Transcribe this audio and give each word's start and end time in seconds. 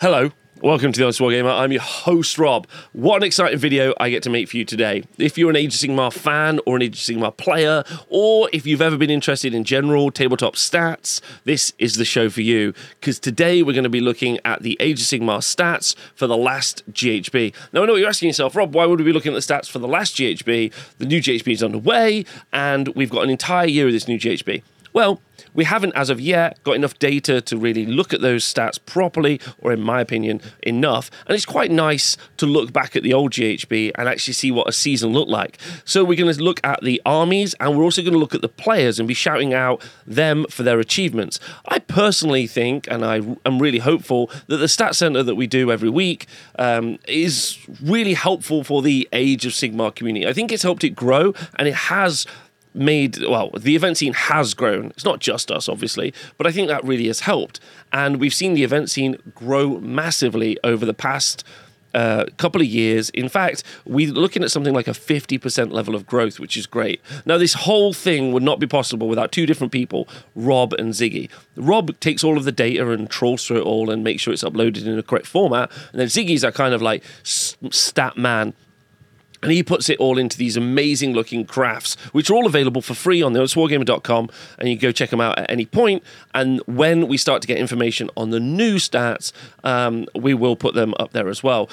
Hello, 0.00 0.32
welcome 0.60 0.90
to 0.90 0.98
the 0.98 1.04
Honest 1.04 1.20
Wargamer. 1.20 1.56
I'm 1.56 1.70
your 1.70 1.80
host, 1.80 2.36
Rob. 2.36 2.66
What 2.94 3.18
an 3.18 3.22
exciting 3.22 3.60
video 3.60 3.94
I 4.00 4.10
get 4.10 4.24
to 4.24 4.28
make 4.28 4.48
for 4.48 4.56
you 4.56 4.64
today. 4.64 5.04
If 5.18 5.38
you're 5.38 5.50
an 5.50 5.56
Age 5.56 5.72
of 5.72 5.80
Sigmar 5.80 6.12
fan 6.12 6.58
or 6.66 6.74
an 6.74 6.82
Age 6.82 6.96
of 6.96 7.16
Sigmar 7.16 7.34
player, 7.36 7.84
or 8.08 8.50
if 8.52 8.66
you've 8.66 8.82
ever 8.82 8.98
been 8.98 9.08
interested 9.08 9.54
in 9.54 9.62
general 9.62 10.10
tabletop 10.10 10.56
stats, 10.56 11.20
this 11.44 11.72
is 11.78 11.94
the 11.94 12.04
show 12.04 12.28
for 12.28 12.40
you. 12.40 12.74
Because 12.98 13.20
today 13.20 13.62
we're 13.62 13.72
going 13.72 13.84
to 13.84 13.88
be 13.88 14.00
looking 14.00 14.40
at 14.44 14.62
the 14.62 14.76
Age 14.80 15.00
of 15.00 15.06
Sigmar 15.06 15.38
stats 15.38 15.94
for 16.16 16.26
the 16.26 16.36
last 16.36 16.82
GHB. 16.90 17.54
Now, 17.72 17.84
I 17.84 17.86
know 17.86 17.92
what 17.92 18.00
you're 18.00 18.08
asking 18.08 18.30
yourself, 18.30 18.56
Rob, 18.56 18.74
why 18.74 18.84
would 18.84 18.98
we 18.98 19.04
be 19.04 19.12
looking 19.12 19.32
at 19.32 19.36
the 19.36 19.54
stats 19.54 19.70
for 19.70 19.78
the 19.78 19.88
last 19.88 20.16
GHB? 20.16 20.72
The 20.98 21.06
new 21.06 21.20
GHB 21.20 21.52
is 21.52 21.62
underway, 21.62 22.24
and 22.52 22.88
we've 22.88 23.10
got 23.10 23.22
an 23.22 23.30
entire 23.30 23.68
year 23.68 23.86
of 23.86 23.92
this 23.92 24.08
new 24.08 24.18
GHB. 24.18 24.64
Well, 24.94 25.20
we 25.54 25.64
haven't, 25.64 25.92
as 25.94 26.08
of 26.08 26.20
yet, 26.20 26.62
got 26.62 26.76
enough 26.76 26.98
data 27.00 27.40
to 27.40 27.56
really 27.56 27.84
look 27.84 28.14
at 28.14 28.20
those 28.20 28.44
stats 28.44 28.78
properly, 28.84 29.40
or 29.58 29.72
in 29.72 29.80
my 29.80 30.00
opinion, 30.00 30.40
enough. 30.62 31.10
And 31.26 31.34
it's 31.34 31.44
quite 31.44 31.72
nice 31.72 32.16
to 32.36 32.46
look 32.46 32.72
back 32.72 32.94
at 32.94 33.02
the 33.02 33.12
old 33.12 33.32
GHB 33.32 33.90
and 33.96 34.08
actually 34.08 34.34
see 34.34 34.52
what 34.52 34.68
a 34.68 34.72
season 34.72 35.12
looked 35.12 35.30
like. 35.30 35.58
So 35.84 36.04
we're 36.04 36.16
going 36.16 36.32
to 36.32 36.42
look 36.42 36.60
at 36.64 36.80
the 36.82 37.02
armies, 37.04 37.54
and 37.58 37.76
we're 37.76 37.82
also 37.82 38.02
going 38.02 38.12
to 38.12 38.18
look 38.18 38.36
at 38.36 38.40
the 38.40 38.48
players 38.48 39.00
and 39.00 39.08
be 39.08 39.14
shouting 39.14 39.52
out 39.52 39.84
them 40.06 40.46
for 40.48 40.62
their 40.62 40.78
achievements. 40.78 41.40
I 41.66 41.80
personally 41.80 42.46
think, 42.46 42.86
and 42.88 43.04
I 43.04 43.16
am 43.44 43.58
really 43.58 43.80
hopeful, 43.80 44.30
that 44.46 44.58
the 44.58 44.68
stat 44.68 44.94
center 44.94 45.24
that 45.24 45.34
we 45.34 45.48
do 45.48 45.72
every 45.72 45.90
week 45.90 46.26
um, 46.58 47.00
is 47.08 47.58
really 47.82 48.14
helpful 48.14 48.62
for 48.62 48.80
the 48.80 49.08
Age 49.12 49.44
of 49.44 49.52
Sigmar 49.52 49.92
community. 49.94 50.26
I 50.28 50.32
think 50.32 50.52
it's 50.52 50.62
helped 50.62 50.84
it 50.84 50.90
grow, 50.90 51.34
and 51.56 51.66
it 51.66 51.74
has 51.74 52.26
made 52.74 53.18
well 53.22 53.50
the 53.56 53.76
event 53.76 53.96
scene 53.96 54.12
has 54.12 54.52
grown 54.52 54.86
it's 54.86 55.04
not 55.04 55.20
just 55.20 55.50
us 55.50 55.68
obviously 55.68 56.12
but 56.36 56.46
i 56.46 56.50
think 56.50 56.68
that 56.68 56.84
really 56.84 57.06
has 57.06 57.20
helped 57.20 57.60
and 57.92 58.18
we've 58.18 58.34
seen 58.34 58.54
the 58.54 58.64
event 58.64 58.90
scene 58.90 59.16
grow 59.34 59.78
massively 59.78 60.58
over 60.64 60.84
the 60.84 60.94
past 60.94 61.44
uh, 61.94 62.26
couple 62.38 62.60
of 62.60 62.66
years. 62.66 63.08
In 63.10 63.28
fact, 63.28 63.62
we're 63.84 64.12
looking 64.12 64.42
at 64.42 64.50
something 64.50 64.74
like 64.74 64.88
a 64.88 64.92
50% 64.92 65.70
level 65.70 65.94
of 65.94 66.06
growth, 66.06 66.40
which 66.40 66.56
is 66.56 66.66
great. 66.66 67.00
Now, 67.24 67.38
this 67.38 67.54
whole 67.54 67.92
thing 67.92 68.32
would 68.32 68.42
not 68.42 68.58
be 68.58 68.66
possible 68.66 69.08
without 69.08 69.32
two 69.32 69.46
different 69.46 69.72
people, 69.72 70.08
Rob 70.34 70.72
and 70.72 70.92
Ziggy. 70.92 71.30
Rob 71.56 71.98
takes 72.00 72.24
all 72.24 72.36
of 72.36 72.44
the 72.44 72.52
data 72.52 72.90
and 72.90 73.08
trolls 73.08 73.46
through 73.46 73.58
it 73.58 73.64
all 73.64 73.90
and 73.90 74.02
makes 74.02 74.22
sure 74.22 74.32
it's 74.32 74.42
uploaded 74.42 74.86
in 74.86 74.96
the 74.96 75.02
correct 75.02 75.26
format. 75.26 75.70
And 75.92 76.00
then 76.00 76.08
Ziggy's 76.08 76.42
a 76.42 76.50
kind 76.50 76.74
of 76.74 76.82
like 76.82 77.04
stat 77.24 78.16
man 78.16 78.54
and 79.44 79.52
he 79.52 79.62
puts 79.62 79.90
it 79.90 79.98
all 79.98 80.16
into 80.16 80.38
these 80.38 80.56
amazing 80.56 81.12
looking 81.12 81.44
crafts, 81.44 81.96
which 82.12 82.30
are 82.30 82.34
all 82.34 82.46
available 82.46 82.80
for 82.80 82.94
free 82.94 83.20
on 83.20 83.34
the 83.34 83.40
wargamer.com. 83.40 84.30
And 84.58 84.68
you 84.70 84.76
go 84.76 84.90
check 84.90 85.10
them 85.10 85.20
out 85.20 85.38
at 85.38 85.50
any 85.50 85.66
point. 85.66 86.02
And 86.34 86.60
when 86.66 87.08
we 87.08 87.18
start 87.18 87.42
to 87.42 87.48
get 87.48 87.58
information 87.58 88.08
on 88.16 88.30
the 88.30 88.40
new 88.40 88.76
stats, 88.76 89.32
um, 89.62 90.06
we 90.14 90.32
will 90.32 90.56
put 90.56 90.74
them 90.74 90.94
up 90.98 91.12
there 91.12 91.28
as 91.28 91.42
well. 91.42 91.68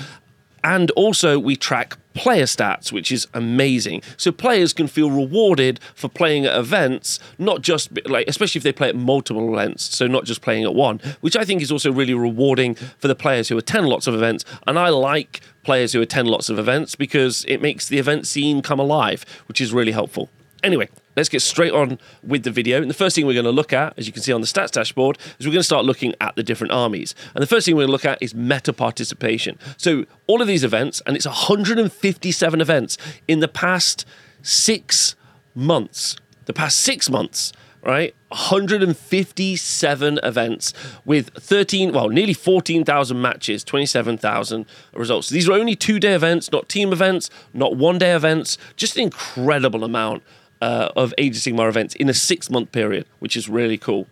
And 0.63 0.91
also, 0.91 1.39
we 1.39 1.55
track 1.55 1.97
player 2.13 2.43
stats, 2.43 2.91
which 2.91 3.11
is 3.11 3.27
amazing. 3.33 4.03
So 4.17 4.31
players 4.31 4.73
can 4.73 4.87
feel 4.87 5.09
rewarded 5.09 5.79
for 5.95 6.07
playing 6.07 6.45
at 6.45 6.57
events, 6.57 7.19
not 7.39 7.61
just 7.61 7.89
like, 8.07 8.27
especially 8.27 8.59
if 8.59 8.63
they 8.63 8.73
play 8.73 8.89
at 8.89 8.95
multiple 8.95 9.53
events, 9.53 9.83
so 9.95 10.07
not 10.07 10.25
just 10.25 10.41
playing 10.41 10.63
at 10.63 10.75
one, 10.75 10.99
which 11.21 11.35
I 11.35 11.45
think 11.45 11.61
is 11.61 11.71
also 11.71 11.91
really 11.91 12.13
rewarding 12.13 12.75
for 12.75 13.07
the 13.07 13.15
players 13.15 13.47
who 13.47 13.57
attend 13.57 13.87
lots 13.87 14.07
of 14.07 14.13
events. 14.13 14.45
And 14.67 14.77
I 14.77 14.89
like 14.89 15.41
players 15.63 15.93
who 15.93 16.01
attend 16.01 16.27
lots 16.27 16.49
of 16.49 16.57
events 16.57 16.95
because 16.95 17.45
it 17.47 17.61
makes 17.61 17.87
the 17.87 17.97
event 17.97 18.27
scene 18.27 18.61
come 18.61 18.79
alive, 18.79 19.25
which 19.47 19.61
is 19.61 19.73
really 19.73 19.91
helpful. 19.91 20.29
Anyway, 20.63 20.87
let's 21.15 21.29
get 21.29 21.41
straight 21.41 21.71
on 21.71 21.99
with 22.23 22.43
the 22.43 22.51
video. 22.51 22.81
And 22.81 22.89
the 22.89 22.95
first 22.95 23.15
thing 23.15 23.25
we're 23.25 23.33
going 23.33 23.45
to 23.45 23.51
look 23.51 23.73
at, 23.73 23.93
as 23.97 24.05
you 24.05 24.13
can 24.13 24.21
see 24.21 24.31
on 24.31 24.41
the 24.41 24.47
stats 24.47 24.71
dashboard, 24.71 25.17
is 25.39 25.45
we're 25.45 25.53
going 25.53 25.61
to 25.61 25.63
start 25.63 25.85
looking 25.85 26.13
at 26.21 26.35
the 26.35 26.43
different 26.43 26.71
armies. 26.71 27.15
And 27.33 27.41
the 27.41 27.47
first 27.47 27.65
thing 27.65 27.75
we're 27.75 27.81
going 27.81 27.87
to 27.87 27.93
look 27.93 28.05
at 28.05 28.21
is 28.21 28.35
meta 28.35 28.73
participation. 28.73 29.57
So 29.77 30.05
all 30.27 30.41
of 30.41 30.47
these 30.47 30.63
events, 30.63 31.01
and 31.05 31.15
it's 31.15 31.25
157 31.25 32.61
events 32.61 32.97
in 33.27 33.39
the 33.39 33.47
past 33.47 34.05
six 34.43 35.15
months. 35.55 36.15
The 36.45 36.53
past 36.53 36.77
six 36.77 37.09
months 37.09 37.53
right? 37.83 38.13
157 38.29 40.19
events 40.23 40.73
with 41.05 41.29
13, 41.33 41.91
well, 41.91 42.09
nearly 42.09 42.33
14,000 42.33 43.21
matches, 43.21 43.63
27,000 43.63 44.65
results. 44.93 45.27
So 45.27 45.35
these 45.35 45.49
are 45.49 45.53
only 45.53 45.75
two 45.75 45.99
day 45.99 46.13
events, 46.13 46.51
not 46.51 46.69
team 46.69 46.91
events, 46.91 47.29
not 47.53 47.75
one 47.75 47.97
day 47.97 48.13
events, 48.15 48.57
just 48.75 48.95
an 48.97 49.03
incredible 49.03 49.83
amount 49.83 50.23
uh, 50.61 50.89
of 50.95 51.13
Age 51.17 51.35
of 51.35 51.41
Sigmar 51.41 51.67
events 51.67 51.95
in 51.95 52.09
a 52.09 52.13
six 52.13 52.49
month 52.49 52.71
period, 52.71 53.05
which 53.19 53.35
is 53.35 53.49
really 53.49 53.77
cool. 53.77 54.07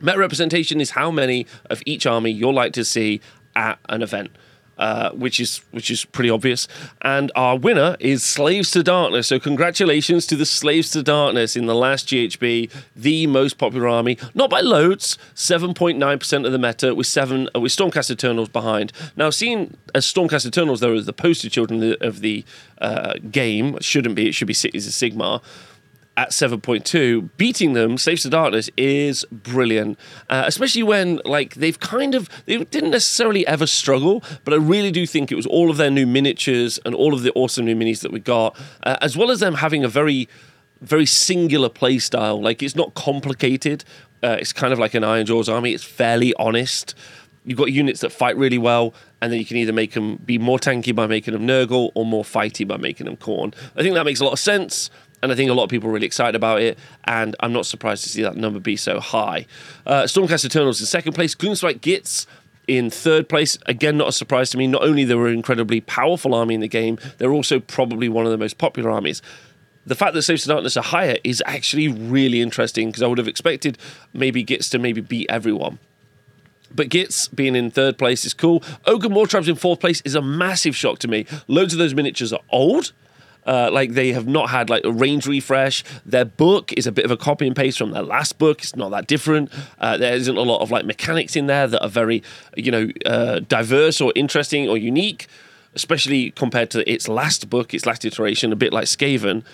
Meta 0.00 0.18
representation 0.18 0.80
is 0.80 0.90
how 0.90 1.10
many 1.10 1.46
of 1.70 1.82
each 1.86 2.06
army 2.06 2.30
you'll 2.30 2.52
like 2.52 2.72
to 2.74 2.84
see 2.84 3.20
at 3.56 3.78
an 3.88 4.02
event 4.02 4.30
uh, 4.78 5.10
which 5.10 5.40
is 5.40 5.58
which 5.70 5.90
is 5.90 6.04
pretty 6.04 6.30
obvious. 6.30 6.66
And 7.02 7.30
our 7.34 7.56
winner 7.56 7.96
is 8.00 8.22
Slaves 8.22 8.70
to 8.72 8.82
Darkness. 8.82 9.28
So 9.28 9.38
congratulations 9.38 10.26
to 10.28 10.36
the 10.36 10.46
Slaves 10.46 10.90
to 10.90 11.02
Darkness 11.02 11.56
in 11.56 11.66
the 11.66 11.74
last 11.74 12.08
GHB, 12.08 12.70
the 12.96 13.26
most 13.26 13.58
popular 13.58 13.88
army, 13.88 14.18
not 14.34 14.50
by 14.50 14.60
loads, 14.60 15.18
seven 15.34 15.74
point 15.74 15.98
nine 15.98 16.18
percent 16.18 16.46
of 16.46 16.52
the 16.52 16.58
meta, 16.58 16.94
with 16.94 17.06
seven 17.06 17.48
uh, 17.54 17.60
with 17.60 17.72
Stormcast 17.72 18.10
Eternals 18.10 18.48
behind. 18.48 18.92
Now, 19.16 19.30
seeing 19.30 19.76
as 19.94 20.04
Stormcast 20.06 20.46
Eternals, 20.46 20.80
though, 20.80 20.94
as 20.94 21.06
the 21.06 21.12
poster 21.12 21.48
children 21.48 21.82
of 21.82 21.88
the, 21.88 22.06
of 22.06 22.20
the 22.20 22.44
uh, 22.78 23.14
game, 23.30 23.78
shouldn't 23.80 24.14
be. 24.14 24.28
It 24.28 24.34
should 24.34 24.48
be 24.48 24.54
Cities 24.54 24.86
of 24.86 24.92
Sigmar 24.92 25.42
at 26.16 26.30
7.2 26.30 27.30
beating 27.36 27.72
them 27.72 27.98
slaves 27.98 28.22
to 28.22 28.30
darkness 28.30 28.70
is 28.76 29.24
brilliant. 29.32 29.98
Uh, 30.30 30.44
especially 30.46 30.82
when 30.82 31.20
like 31.24 31.54
they've 31.54 31.80
kind 31.80 32.14
of 32.14 32.28
they 32.46 32.58
didn't 32.58 32.90
necessarily 32.90 33.44
ever 33.46 33.66
struggle 33.66 34.22
but 34.44 34.54
i 34.54 34.56
really 34.56 34.92
do 34.92 35.06
think 35.06 35.32
it 35.32 35.34
was 35.34 35.46
all 35.46 35.70
of 35.70 35.76
their 35.76 35.90
new 35.90 36.06
miniatures 36.06 36.78
and 36.84 36.94
all 36.94 37.14
of 37.14 37.22
the 37.22 37.32
awesome 37.32 37.64
new 37.64 37.74
minis 37.74 38.00
that 38.00 38.12
we 38.12 38.20
got 38.20 38.56
uh, 38.84 38.96
as 39.00 39.16
well 39.16 39.30
as 39.30 39.40
them 39.40 39.54
having 39.54 39.82
a 39.82 39.88
very 39.88 40.28
very 40.84 41.06
singular 41.06 41.68
play 41.68 41.98
style 41.98 42.40
like 42.40 42.62
it's 42.62 42.76
not 42.76 42.94
complicated. 42.94 43.84
Uh, 44.22 44.36
it's 44.40 44.52
kind 44.52 44.72
of 44.72 44.78
like 44.78 44.94
an 44.94 45.02
Ironjawz 45.02 45.52
army. 45.52 45.72
It's 45.72 45.84
fairly 45.84 46.32
honest. 46.38 46.94
You've 47.44 47.58
got 47.58 47.72
units 47.72 48.00
that 48.00 48.10
fight 48.10 48.36
really 48.36 48.58
well 48.58 48.94
and 49.20 49.32
then 49.32 49.38
you 49.38 49.44
can 49.44 49.56
either 49.56 49.72
make 49.72 49.92
them 49.92 50.16
be 50.16 50.38
more 50.38 50.58
tanky 50.58 50.94
by 50.94 51.06
making 51.06 51.32
them 51.32 51.46
Nurgle 51.46 51.90
or 51.94 52.06
more 52.06 52.24
fighty 52.24 52.66
by 52.66 52.76
making 52.76 53.06
them 53.06 53.16
Khorne. 53.16 53.54
I 53.76 53.82
think 53.82 53.94
that 53.94 54.04
makes 54.04 54.20
a 54.20 54.24
lot 54.24 54.32
of 54.32 54.38
sense 54.38 54.90
and 55.24 55.32
I 55.32 55.34
think 55.34 55.50
a 55.50 55.54
lot 55.54 55.64
of 55.64 55.70
people 55.70 55.88
are 55.88 55.92
really 55.92 56.06
excited 56.06 56.36
about 56.36 56.60
it. 56.60 56.78
And 57.04 57.34
I'm 57.40 57.52
not 57.52 57.64
surprised 57.64 58.02
to 58.04 58.10
see 58.10 58.22
that 58.22 58.36
number 58.36 58.60
be 58.60 58.76
so 58.76 59.00
high. 59.00 59.46
Uh, 59.86 60.02
Stormcast 60.02 60.44
Eternals 60.44 60.80
in 60.80 60.86
second 60.86 61.14
place. 61.14 61.34
Gloomspite 61.34 61.80
Gitz 61.80 62.26
in 62.68 62.90
third 62.90 63.28
place. 63.28 63.56
Again, 63.64 63.96
not 63.96 64.08
a 64.08 64.12
surprise 64.12 64.50
to 64.50 64.58
me. 64.58 64.66
Not 64.66 64.82
only 64.82 65.04
they 65.04 65.14
were 65.14 65.28
an 65.28 65.34
incredibly 65.34 65.80
powerful 65.80 66.34
army 66.34 66.54
in 66.54 66.60
the 66.60 66.68
game, 66.68 66.98
they're 67.16 67.32
also 67.32 67.58
probably 67.58 68.06
one 68.08 68.26
of 68.26 68.32
the 68.32 68.38
most 68.38 68.58
popular 68.58 68.90
armies. 68.90 69.22
The 69.86 69.94
fact 69.94 70.12
that 70.12 70.22
Slaves 70.22 70.44
Darkness 70.44 70.76
are 70.76 70.82
higher 70.84 71.16
is 71.24 71.42
actually 71.46 71.88
really 71.88 72.42
interesting 72.42 72.88
because 72.88 73.02
I 73.02 73.06
would 73.06 73.18
have 73.18 73.28
expected 73.28 73.78
maybe 74.12 74.44
Gitz 74.44 74.70
to 74.72 74.78
maybe 74.78 75.00
beat 75.00 75.26
everyone. 75.30 75.78
But 76.74 76.90
Gitz 76.90 77.34
being 77.34 77.56
in 77.56 77.70
third 77.70 77.96
place 77.96 78.26
is 78.26 78.34
cool. 78.34 78.62
Ogre 78.84 79.08
Mawtribes 79.08 79.48
in 79.48 79.54
fourth 79.54 79.80
place 79.80 80.02
is 80.04 80.14
a 80.14 80.22
massive 80.22 80.76
shock 80.76 80.98
to 80.98 81.08
me. 81.08 81.24
Loads 81.48 81.72
of 81.72 81.78
those 81.78 81.94
miniatures 81.94 82.30
are 82.32 82.40
old 82.50 82.92
uh, 83.46 83.70
like 83.72 83.92
they 83.92 84.12
have 84.12 84.26
not 84.26 84.50
had 84.50 84.70
like 84.70 84.84
a 84.84 84.92
range 84.92 85.26
refresh. 85.26 85.84
Their 86.04 86.24
book 86.24 86.72
is 86.74 86.86
a 86.86 86.92
bit 86.92 87.04
of 87.04 87.10
a 87.10 87.16
copy 87.16 87.46
and 87.46 87.54
paste 87.56 87.78
from 87.78 87.92
their 87.92 88.02
last 88.02 88.38
book. 88.38 88.62
It's 88.62 88.76
not 88.76 88.90
that 88.90 89.06
different. 89.06 89.50
Uh, 89.78 89.96
there 89.96 90.14
isn't 90.14 90.36
a 90.36 90.42
lot 90.42 90.60
of 90.60 90.70
like 90.70 90.84
mechanics 90.84 91.36
in 91.36 91.46
there 91.46 91.66
that 91.66 91.82
are 91.82 91.88
very, 91.88 92.22
you 92.56 92.70
know, 92.70 92.88
uh, 93.06 93.40
diverse 93.40 94.00
or 94.00 94.12
interesting 94.14 94.68
or 94.68 94.76
unique, 94.76 95.26
especially 95.74 96.30
compared 96.32 96.70
to 96.70 96.90
its 96.90 97.08
last 97.08 97.50
book, 97.50 97.74
its 97.74 97.86
last 97.86 98.04
iteration, 98.04 98.52
a 98.52 98.56
bit 98.56 98.72
like 98.72 98.86
Skaven 98.86 99.44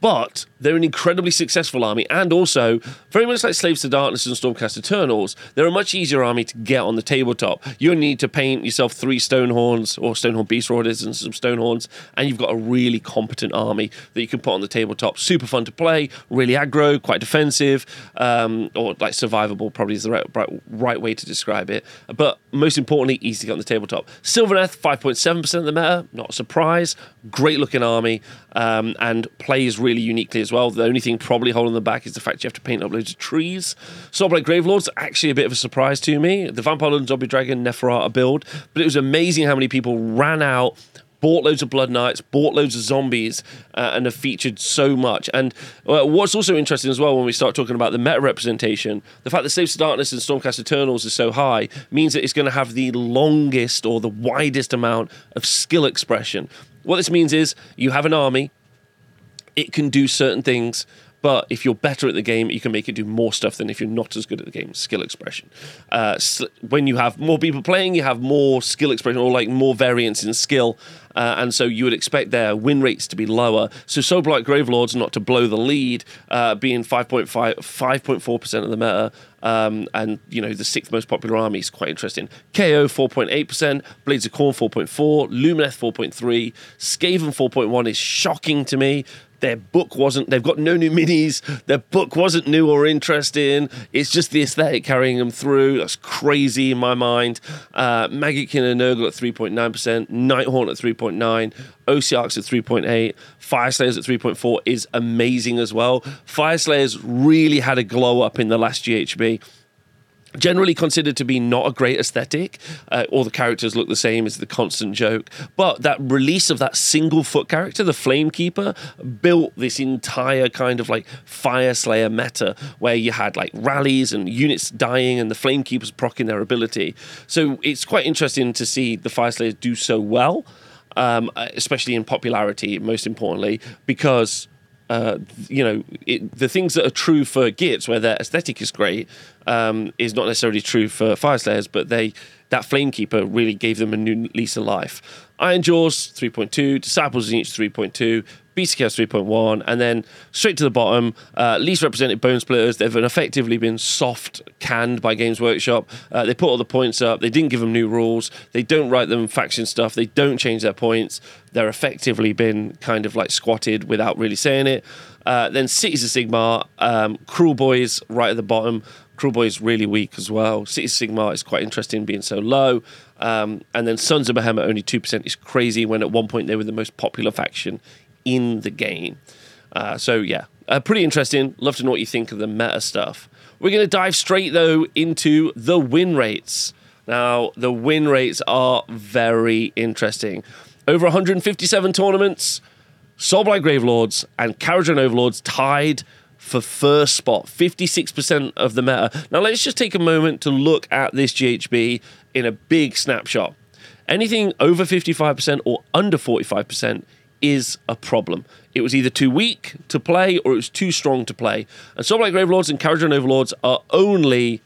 but 0.00 0.46
they're 0.60 0.76
an 0.76 0.84
incredibly 0.84 1.30
successful 1.30 1.84
army, 1.84 2.08
and 2.10 2.32
also 2.32 2.78
very 3.10 3.26
much 3.26 3.42
like 3.42 3.54
Slaves 3.54 3.80
to 3.82 3.88
Darkness 3.88 4.26
and 4.26 4.36
Stormcast 4.36 4.78
Eternals, 4.78 5.34
they're 5.54 5.66
a 5.66 5.70
much 5.70 5.94
easier 5.94 6.22
army 6.22 6.44
to 6.44 6.56
get 6.58 6.80
on 6.80 6.96
the 6.96 7.02
tabletop. 7.02 7.62
You 7.78 7.90
only 7.90 8.08
need 8.08 8.20
to 8.20 8.28
paint 8.28 8.64
yourself 8.64 8.92
three 8.92 9.18
Stonehorns 9.18 10.00
or 10.00 10.14
Stonehorn 10.14 10.46
Beast 10.46 10.70
Riders 10.70 11.02
and 11.02 11.16
some 11.16 11.32
Stonehorns, 11.32 11.88
and 12.14 12.28
you've 12.28 12.38
got 12.38 12.52
a 12.52 12.56
really 12.56 13.00
competent 13.00 13.52
army 13.52 13.90
that 14.14 14.20
you 14.20 14.28
can 14.28 14.40
put 14.40 14.52
on 14.52 14.60
the 14.60 14.68
tabletop. 14.68 15.18
Super 15.18 15.46
fun 15.46 15.64
to 15.64 15.72
play, 15.72 16.08
really 16.28 16.54
aggro, 16.54 17.00
quite 17.00 17.20
defensive, 17.20 17.86
um, 18.16 18.70
or 18.76 18.94
like 19.00 19.12
survivable, 19.12 19.72
probably 19.72 19.94
is 19.94 20.02
the 20.02 20.10
right, 20.10 20.26
right, 20.34 20.62
right, 20.68 21.00
way 21.00 21.14
to 21.14 21.26
describe 21.26 21.70
it. 21.70 21.84
But 22.14 22.38
most 22.52 22.78
importantly, 22.78 23.18
easy 23.22 23.40
to 23.40 23.46
get 23.46 23.52
on 23.52 23.58
the 23.58 23.64
tabletop. 23.64 24.08
Sylvaneth, 24.22 24.76
5.7% 24.76 25.54
of 25.54 25.64
the 25.64 25.72
meta, 25.72 26.06
not 26.12 26.30
a 26.30 26.32
surprise. 26.32 26.96
Great 27.30 27.58
looking 27.58 27.82
army, 27.82 28.22
um, 28.52 28.94
and 29.00 29.26
plays 29.38 29.78
really 29.78 30.00
uniquely 30.00 30.40
as 30.40 30.52
well. 30.52 30.70
The 30.70 30.84
only 30.84 31.00
thing 31.00 31.18
probably 31.18 31.50
holding 31.52 31.74
them 31.74 31.84
back 31.84 32.06
is 32.06 32.14
the 32.14 32.20
fact 32.20 32.42
you 32.44 32.48
have 32.48 32.54
to 32.54 32.60
paint 32.60 32.82
up 32.82 32.92
loads 32.92 33.12
of 33.12 33.18
trees. 33.18 33.76
Soulblight 34.10 34.44
Gravelords 34.44 34.88
actually 34.96 35.30
a 35.30 35.34
bit 35.34 35.46
of 35.46 35.52
a 35.52 35.56
surprise 35.56 36.00
to 36.00 36.18
me. 36.18 36.50
The 36.50 36.62
Vampire 36.62 36.92
and 36.92 37.08
Zombie 37.08 37.26
Dragon 37.26 37.64
Neferata 37.64 38.12
build, 38.12 38.44
but 38.74 38.82
it 38.82 38.84
was 38.84 38.96
amazing 38.96 39.46
how 39.46 39.54
many 39.54 39.68
people 39.68 39.98
ran 39.98 40.42
out 40.42 40.76
bought 41.20 41.44
loads 41.44 41.62
of 41.62 41.70
Blood 41.70 41.90
Knights, 41.90 42.20
bought 42.20 42.54
loads 42.54 42.74
of 42.74 42.82
zombies, 42.82 43.42
uh, 43.74 43.92
and 43.94 44.06
have 44.06 44.14
featured 44.14 44.58
so 44.58 44.96
much. 44.96 45.30
And 45.32 45.54
uh, 45.86 46.04
what's 46.04 46.34
also 46.34 46.56
interesting 46.56 46.90
as 46.90 46.98
well 46.98 47.16
when 47.16 47.26
we 47.26 47.32
start 47.32 47.54
talking 47.54 47.74
about 47.74 47.92
the 47.92 47.98
meta 47.98 48.20
representation, 48.20 49.02
the 49.22 49.30
fact 49.30 49.42
that 49.44 49.50
Slaves 49.50 49.72
to 49.72 49.78
Darkness 49.78 50.12
and 50.12 50.20
Stormcast 50.20 50.58
Eternals 50.58 51.04
is 51.04 51.12
so 51.12 51.30
high 51.30 51.68
means 51.90 52.14
that 52.14 52.24
it's 52.24 52.32
going 52.32 52.46
to 52.46 52.52
have 52.52 52.74
the 52.74 52.90
longest 52.92 53.86
or 53.86 54.00
the 54.00 54.08
widest 54.08 54.72
amount 54.72 55.10
of 55.36 55.44
skill 55.44 55.84
expression. 55.84 56.48
What 56.82 56.96
this 56.96 57.10
means 57.10 57.32
is 57.32 57.54
you 57.76 57.90
have 57.90 58.06
an 58.06 58.12
army, 58.12 58.50
it 59.56 59.72
can 59.72 59.90
do 59.90 60.08
certain 60.08 60.42
things 60.42 60.86
but 61.22 61.46
if 61.50 61.64
you're 61.64 61.74
better 61.74 62.08
at 62.08 62.14
the 62.14 62.22
game, 62.22 62.50
you 62.50 62.60
can 62.60 62.72
make 62.72 62.88
it 62.88 62.92
do 62.92 63.04
more 63.04 63.32
stuff 63.32 63.56
than 63.56 63.68
if 63.68 63.80
you're 63.80 63.88
not 63.88 64.16
as 64.16 64.26
good 64.26 64.40
at 64.40 64.46
the 64.46 64.52
game. 64.52 64.72
Skill 64.74 65.02
expression. 65.02 65.50
Uh, 65.90 66.18
when 66.68 66.86
you 66.86 66.96
have 66.96 67.18
more 67.18 67.38
people 67.38 67.62
playing, 67.62 67.94
you 67.94 68.02
have 68.02 68.20
more 68.20 68.62
skill 68.62 68.90
expression 68.90 69.20
or 69.20 69.30
like 69.30 69.48
more 69.48 69.74
variance 69.74 70.24
in 70.24 70.32
skill. 70.34 70.78
Uh, 71.16 71.34
and 71.38 71.52
so 71.52 71.64
you 71.64 71.84
would 71.84 71.92
expect 71.92 72.30
their 72.30 72.54
win 72.54 72.80
rates 72.80 73.06
to 73.08 73.16
be 73.16 73.26
lower. 73.26 73.68
So 73.86 74.00
Soulblight 74.00 74.44
Gravelords, 74.44 74.94
not 74.94 75.12
to 75.12 75.20
blow 75.20 75.46
the 75.46 75.56
lead, 75.56 76.04
uh, 76.30 76.54
being 76.54 76.84
5.5, 76.84 77.26
5.4% 77.56 78.62
of 78.62 78.70
the 78.70 78.76
meta, 78.76 79.12
um, 79.42 79.88
and 79.94 80.18
you 80.28 80.40
know 80.40 80.52
the 80.52 80.64
sixth 80.64 80.92
most 80.92 81.08
popular 81.08 81.36
army 81.36 81.58
is 81.58 81.70
quite 81.70 81.88
interesting. 81.88 82.28
KO 82.54 82.86
4.8%, 82.86 83.82
Blades 84.04 84.26
of 84.26 84.32
Khorne 84.32 84.52
4.4, 84.52 85.28
Lumineth 85.30 85.78
4.3, 85.78 86.52
Skaven 86.78 87.30
4.1 87.30 87.88
is 87.88 87.96
shocking 87.96 88.64
to 88.66 88.76
me 88.76 89.04
their 89.40 89.56
book 89.56 89.96
wasn't 89.96 90.30
they've 90.30 90.42
got 90.42 90.58
no 90.58 90.76
new 90.76 90.90
minis 90.90 91.40
their 91.66 91.78
book 91.78 92.16
wasn't 92.16 92.46
new 92.46 92.70
or 92.70 92.86
interesting. 92.86 93.68
It's 93.92 94.10
just 94.10 94.30
the 94.30 94.42
aesthetic 94.42 94.84
carrying 94.84 95.18
them 95.18 95.30
through. 95.30 95.78
That's 95.78 95.96
crazy 95.96 96.72
in 96.72 96.78
my 96.78 96.94
mind. 96.94 97.40
Uh, 97.74 98.08
Maggotkin 98.08 98.70
and 98.70 98.80
Nurgle 98.80 99.06
at 99.06 99.14
3.9% 99.14 99.52
Nighthaunt 100.10 100.70
at 100.70 100.76
3.9 100.76 101.52
Ossiarchs 101.86 102.38
at 102.38 102.44
3.8 102.44 103.14
Fyreslayers 103.40 103.98
at 103.98 104.04
3.4 104.04 104.58
is 104.64 104.86
amazing 104.94 105.58
as 105.58 105.74
well. 105.74 106.02
Fyreslayers 106.26 107.00
really 107.02 107.60
had 107.60 107.78
a 107.78 107.82
glow 107.82 108.22
up 108.22 108.38
in 108.38 108.48
the 108.48 108.58
last 108.58 108.84
GHB 108.84 109.42
generally 110.38 110.74
considered 110.74 111.16
to 111.16 111.24
be 111.24 111.40
not 111.40 111.66
a 111.66 111.72
great 111.72 111.98
aesthetic. 111.98 112.58
Uh, 112.90 113.04
all 113.10 113.24
the 113.24 113.30
characters 113.30 113.74
look 113.76 113.88
the 113.88 113.96
same 113.96 114.26
as 114.26 114.38
the 114.38 114.46
constant 114.46 114.94
joke. 114.94 115.30
But 115.56 115.82
that 115.82 115.98
release 116.00 116.50
of 116.50 116.58
that 116.58 116.76
single 116.76 117.24
foot 117.24 117.48
character, 117.48 117.82
the 117.82 117.92
Flamekeeper, 117.92 118.76
built 119.20 119.52
this 119.56 119.80
entire 119.80 120.48
kind 120.48 120.80
of 120.80 120.88
like 120.88 121.06
Fyreslayer 121.26 122.12
meta 122.12 122.54
where 122.78 122.94
you 122.94 123.12
had 123.12 123.36
like 123.36 123.50
rallies 123.54 124.12
and 124.12 124.28
units 124.28 124.70
dying 124.70 125.18
and 125.18 125.30
the 125.30 125.34
Flamekeepers 125.34 125.96
procking 125.96 126.26
their 126.26 126.40
ability. 126.40 126.94
So 127.26 127.58
it's 127.62 127.84
quite 127.84 128.06
interesting 128.06 128.52
to 128.54 128.66
see 128.66 128.96
the 128.96 129.08
Fyreslayers 129.08 129.58
do 129.58 129.74
so 129.74 130.00
well. 130.00 130.44
Um, 130.96 131.30
especially 131.36 131.94
in 131.94 132.02
popularity, 132.02 132.80
most 132.80 133.06
importantly, 133.06 133.60
because 133.86 134.48
uh, 134.90 135.18
you 135.48 135.62
know, 135.62 135.84
it, 136.04 136.32
the 136.36 136.48
things 136.48 136.74
that 136.74 136.84
are 136.84 136.90
true 136.90 137.24
for 137.24 137.48
Gitz, 137.52 137.86
where 137.86 138.00
their 138.00 138.16
aesthetic 138.16 138.60
is 138.60 138.72
great, 138.72 139.08
um, 139.46 139.92
is 139.98 140.14
not 140.14 140.26
necessarily 140.26 140.60
true 140.60 140.88
for 140.88 141.14
Fyreslayers, 141.14 141.68
but 141.70 141.88
they 141.88 142.12
that 142.48 142.62
Flamekeeper 142.62 143.24
really 143.32 143.54
gave 143.54 143.78
them 143.78 143.94
a 143.94 143.96
new 143.96 144.28
lease 144.34 144.56
of 144.56 144.64
life. 144.64 145.28
Ironjawz 145.38 146.12
3.2, 146.12 146.80
Disciples 146.80 147.28
of 147.28 147.34
Tzeentch 147.34 147.70
3.2, 147.72 148.26
Beast 148.60 148.76
3.1, 148.76 149.62
and 149.66 149.80
then 149.80 150.04
straight 150.32 150.58
to 150.58 150.64
the 150.64 150.70
bottom, 150.70 151.14
uh, 151.34 151.56
least 151.58 151.80
represented 151.80 152.20
Bonesplitterz. 152.20 152.76
They've 152.76 152.94
effectively 152.94 153.56
been 153.56 153.78
soft 153.78 154.42
canned 154.58 155.00
by 155.00 155.14
Games 155.14 155.40
Workshop. 155.40 155.88
Uh, 156.12 156.26
they 156.26 156.34
put 156.34 156.46
all 156.50 156.58
the 156.58 156.64
points 156.66 157.00
up. 157.00 157.22
They 157.22 157.30
didn't 157.30 157.48
give 157.48 157.60
them 157.60 157.72
new 157.72 157.88
rules. 157.88 158.30
They 158.52 158.62
don't 158.62 158.90
write 158.90 159.08
them 159.08 159.28
faction 159.28 159.64
stuff. 159.64 159.94
They 159.94 160.06
don't 160.06 160.36
change 160.36 160.60
their 160.60 160.74
points. 160.74 161.22
They're 161.52 161.70
effectively 161.70 162.34
been 162.34 162.76
kind 162.82 163.06
of 163.06 163.16
like 163.16 163.30
squatted 163.30 163.84
without 163.84 164.18
really 164.18 164.36
saying 164.36 164.66
it. 164.66 164.84
Uh, 165.24 165.48
then 165.48 165.66
Cities 165.66 166.04
of 166.04 166.10
Sigmar, 166.10 166.66
um, 166.80 167.16
Boys, 167.56 168.02
right 168.10 168.30
at 168.30 168.36
the 168.36 168.42
bottom. 168.42 168.82
Kruleboyz 169.16 169.46
is 169.46 169.60
really 169.60 169.86
weak 169.86 170.14
as 170.18 170.30
well. 170.30 170.66
Cities 170.66 171.00
of 171.00 171.08
Sigmar 171.08 171.32
is 171.32 171.42
quite 171.42 171.62
interesting 171.62 172.04
being 172.04 172.22
so 172.22 172.38
low. 172.38 172.82
Um, 173.18 173.62
and 173.74 173.86
then 173.86 173.96
Sons 173.96 174.28
of 174.28 174.36
Behemat 174.36 174.66
only 174.66 174.82
2% 174.82 175.26
is 175.26 175.34
crazy 175.34 175.86
when 175.86 176.02
at 176.02 176.10
one 176.10 176.28
point 176.28 176.46
they 176.46 176.56
were 176.56 176.64
the 176.64 176.72
most 176.72 176.96
popular 176.98 177.30
faction 177.30 177.80
in 178.24 178.60
the 178.60 178.70
game. 178.70 179.18
Uh, 179.72 179.96
so 179.96 180.16
yeah, 180.16 180.46
uh, 180.68 180.80
pretty 180.80 181.04
interesting. 181.04 181.54
Love 181.58 181.76
to 181.76 181.84
know 181.84 181.90
what 181.90 182.00
you 182.00 182.06
think 182.06 182.32
of 182.32 182.38
the 182.38 182.46
meta 182.46 182.80
stuff. 182.80 183.28
We're 183.58 183.70
going 183.70 183.82
to 183.82 183.88
dive 183.88 184.16
straight 184.16 184.52
though 184.52 184.86
into 184.94 185.52
the 185.54 185.78
win 185.78 186.16
rates. 186.16 186.72
Now 187.06 187.52
the 187.56 187.72
win 187.72 188.08
rates 188.08 188.40
are 188.46 188.84
very 188.88 189.72
interesting. 189.76 190.42
Over 190.88 191.06
157 191.06 191.92
tournaments, 191.92 192.60
Soulblight 193.18 193.62
Gravelords 193.62 194.24
and 194.38 194.58
Kharadron 194.58 194.98
Overlords 194.98 195.40
tied 195.42 196.04
for 196.38 196.62
first 196.62 197.16
spot, 197.16 197.46
56% 197.46 198.52
of 198.56 198.74
the 198.74 198.80
meta. 198.80 199.26
Now 199.30 199.40
let's 199.40 199.62
just 199.62 199.76
take 199.76 199.94
a 199.94 199.98
moment 199.98 200.40
to 200.40 200.50
look 200.50 200.88
at 200.90 201.12
this 201.12 201.34
GHB 201.34 202.00
in 202.32 202.46
a 202.46 202.52
big 202.52 202.96
snapshot. 202.96 203.54
Anything 204.08 204.54
over 204.58 204.84
55% 204.84 205.60
or 205.66 205.84
under 205.92 206.16
45% 206.16 207.04
is 207.42 207.78
a 207.88 207.96
problem. 207.96 208.44
It 208.74 208.82
was 208.82 208.94
either 208.94 209.10
too 209.10 209.30
weak 209.30 209.74
to 209.88 209.98
play 209.98 210.38
or 210.38 210.52
it 210.52 210.56
was 210.56 210.68
too 210.68 210.92
strong 210.92 211.24
to 211.26 211.34
play. 211.34 211.66
And 211.96 212.04
Soulblight 212.04 212.32
Gravelords 212.32 212.70
and 212.70 212.78
Kharadron 212.78 213.14
Overlords 213.14 213.52
are 213.64 213.82
only 213.90 214.62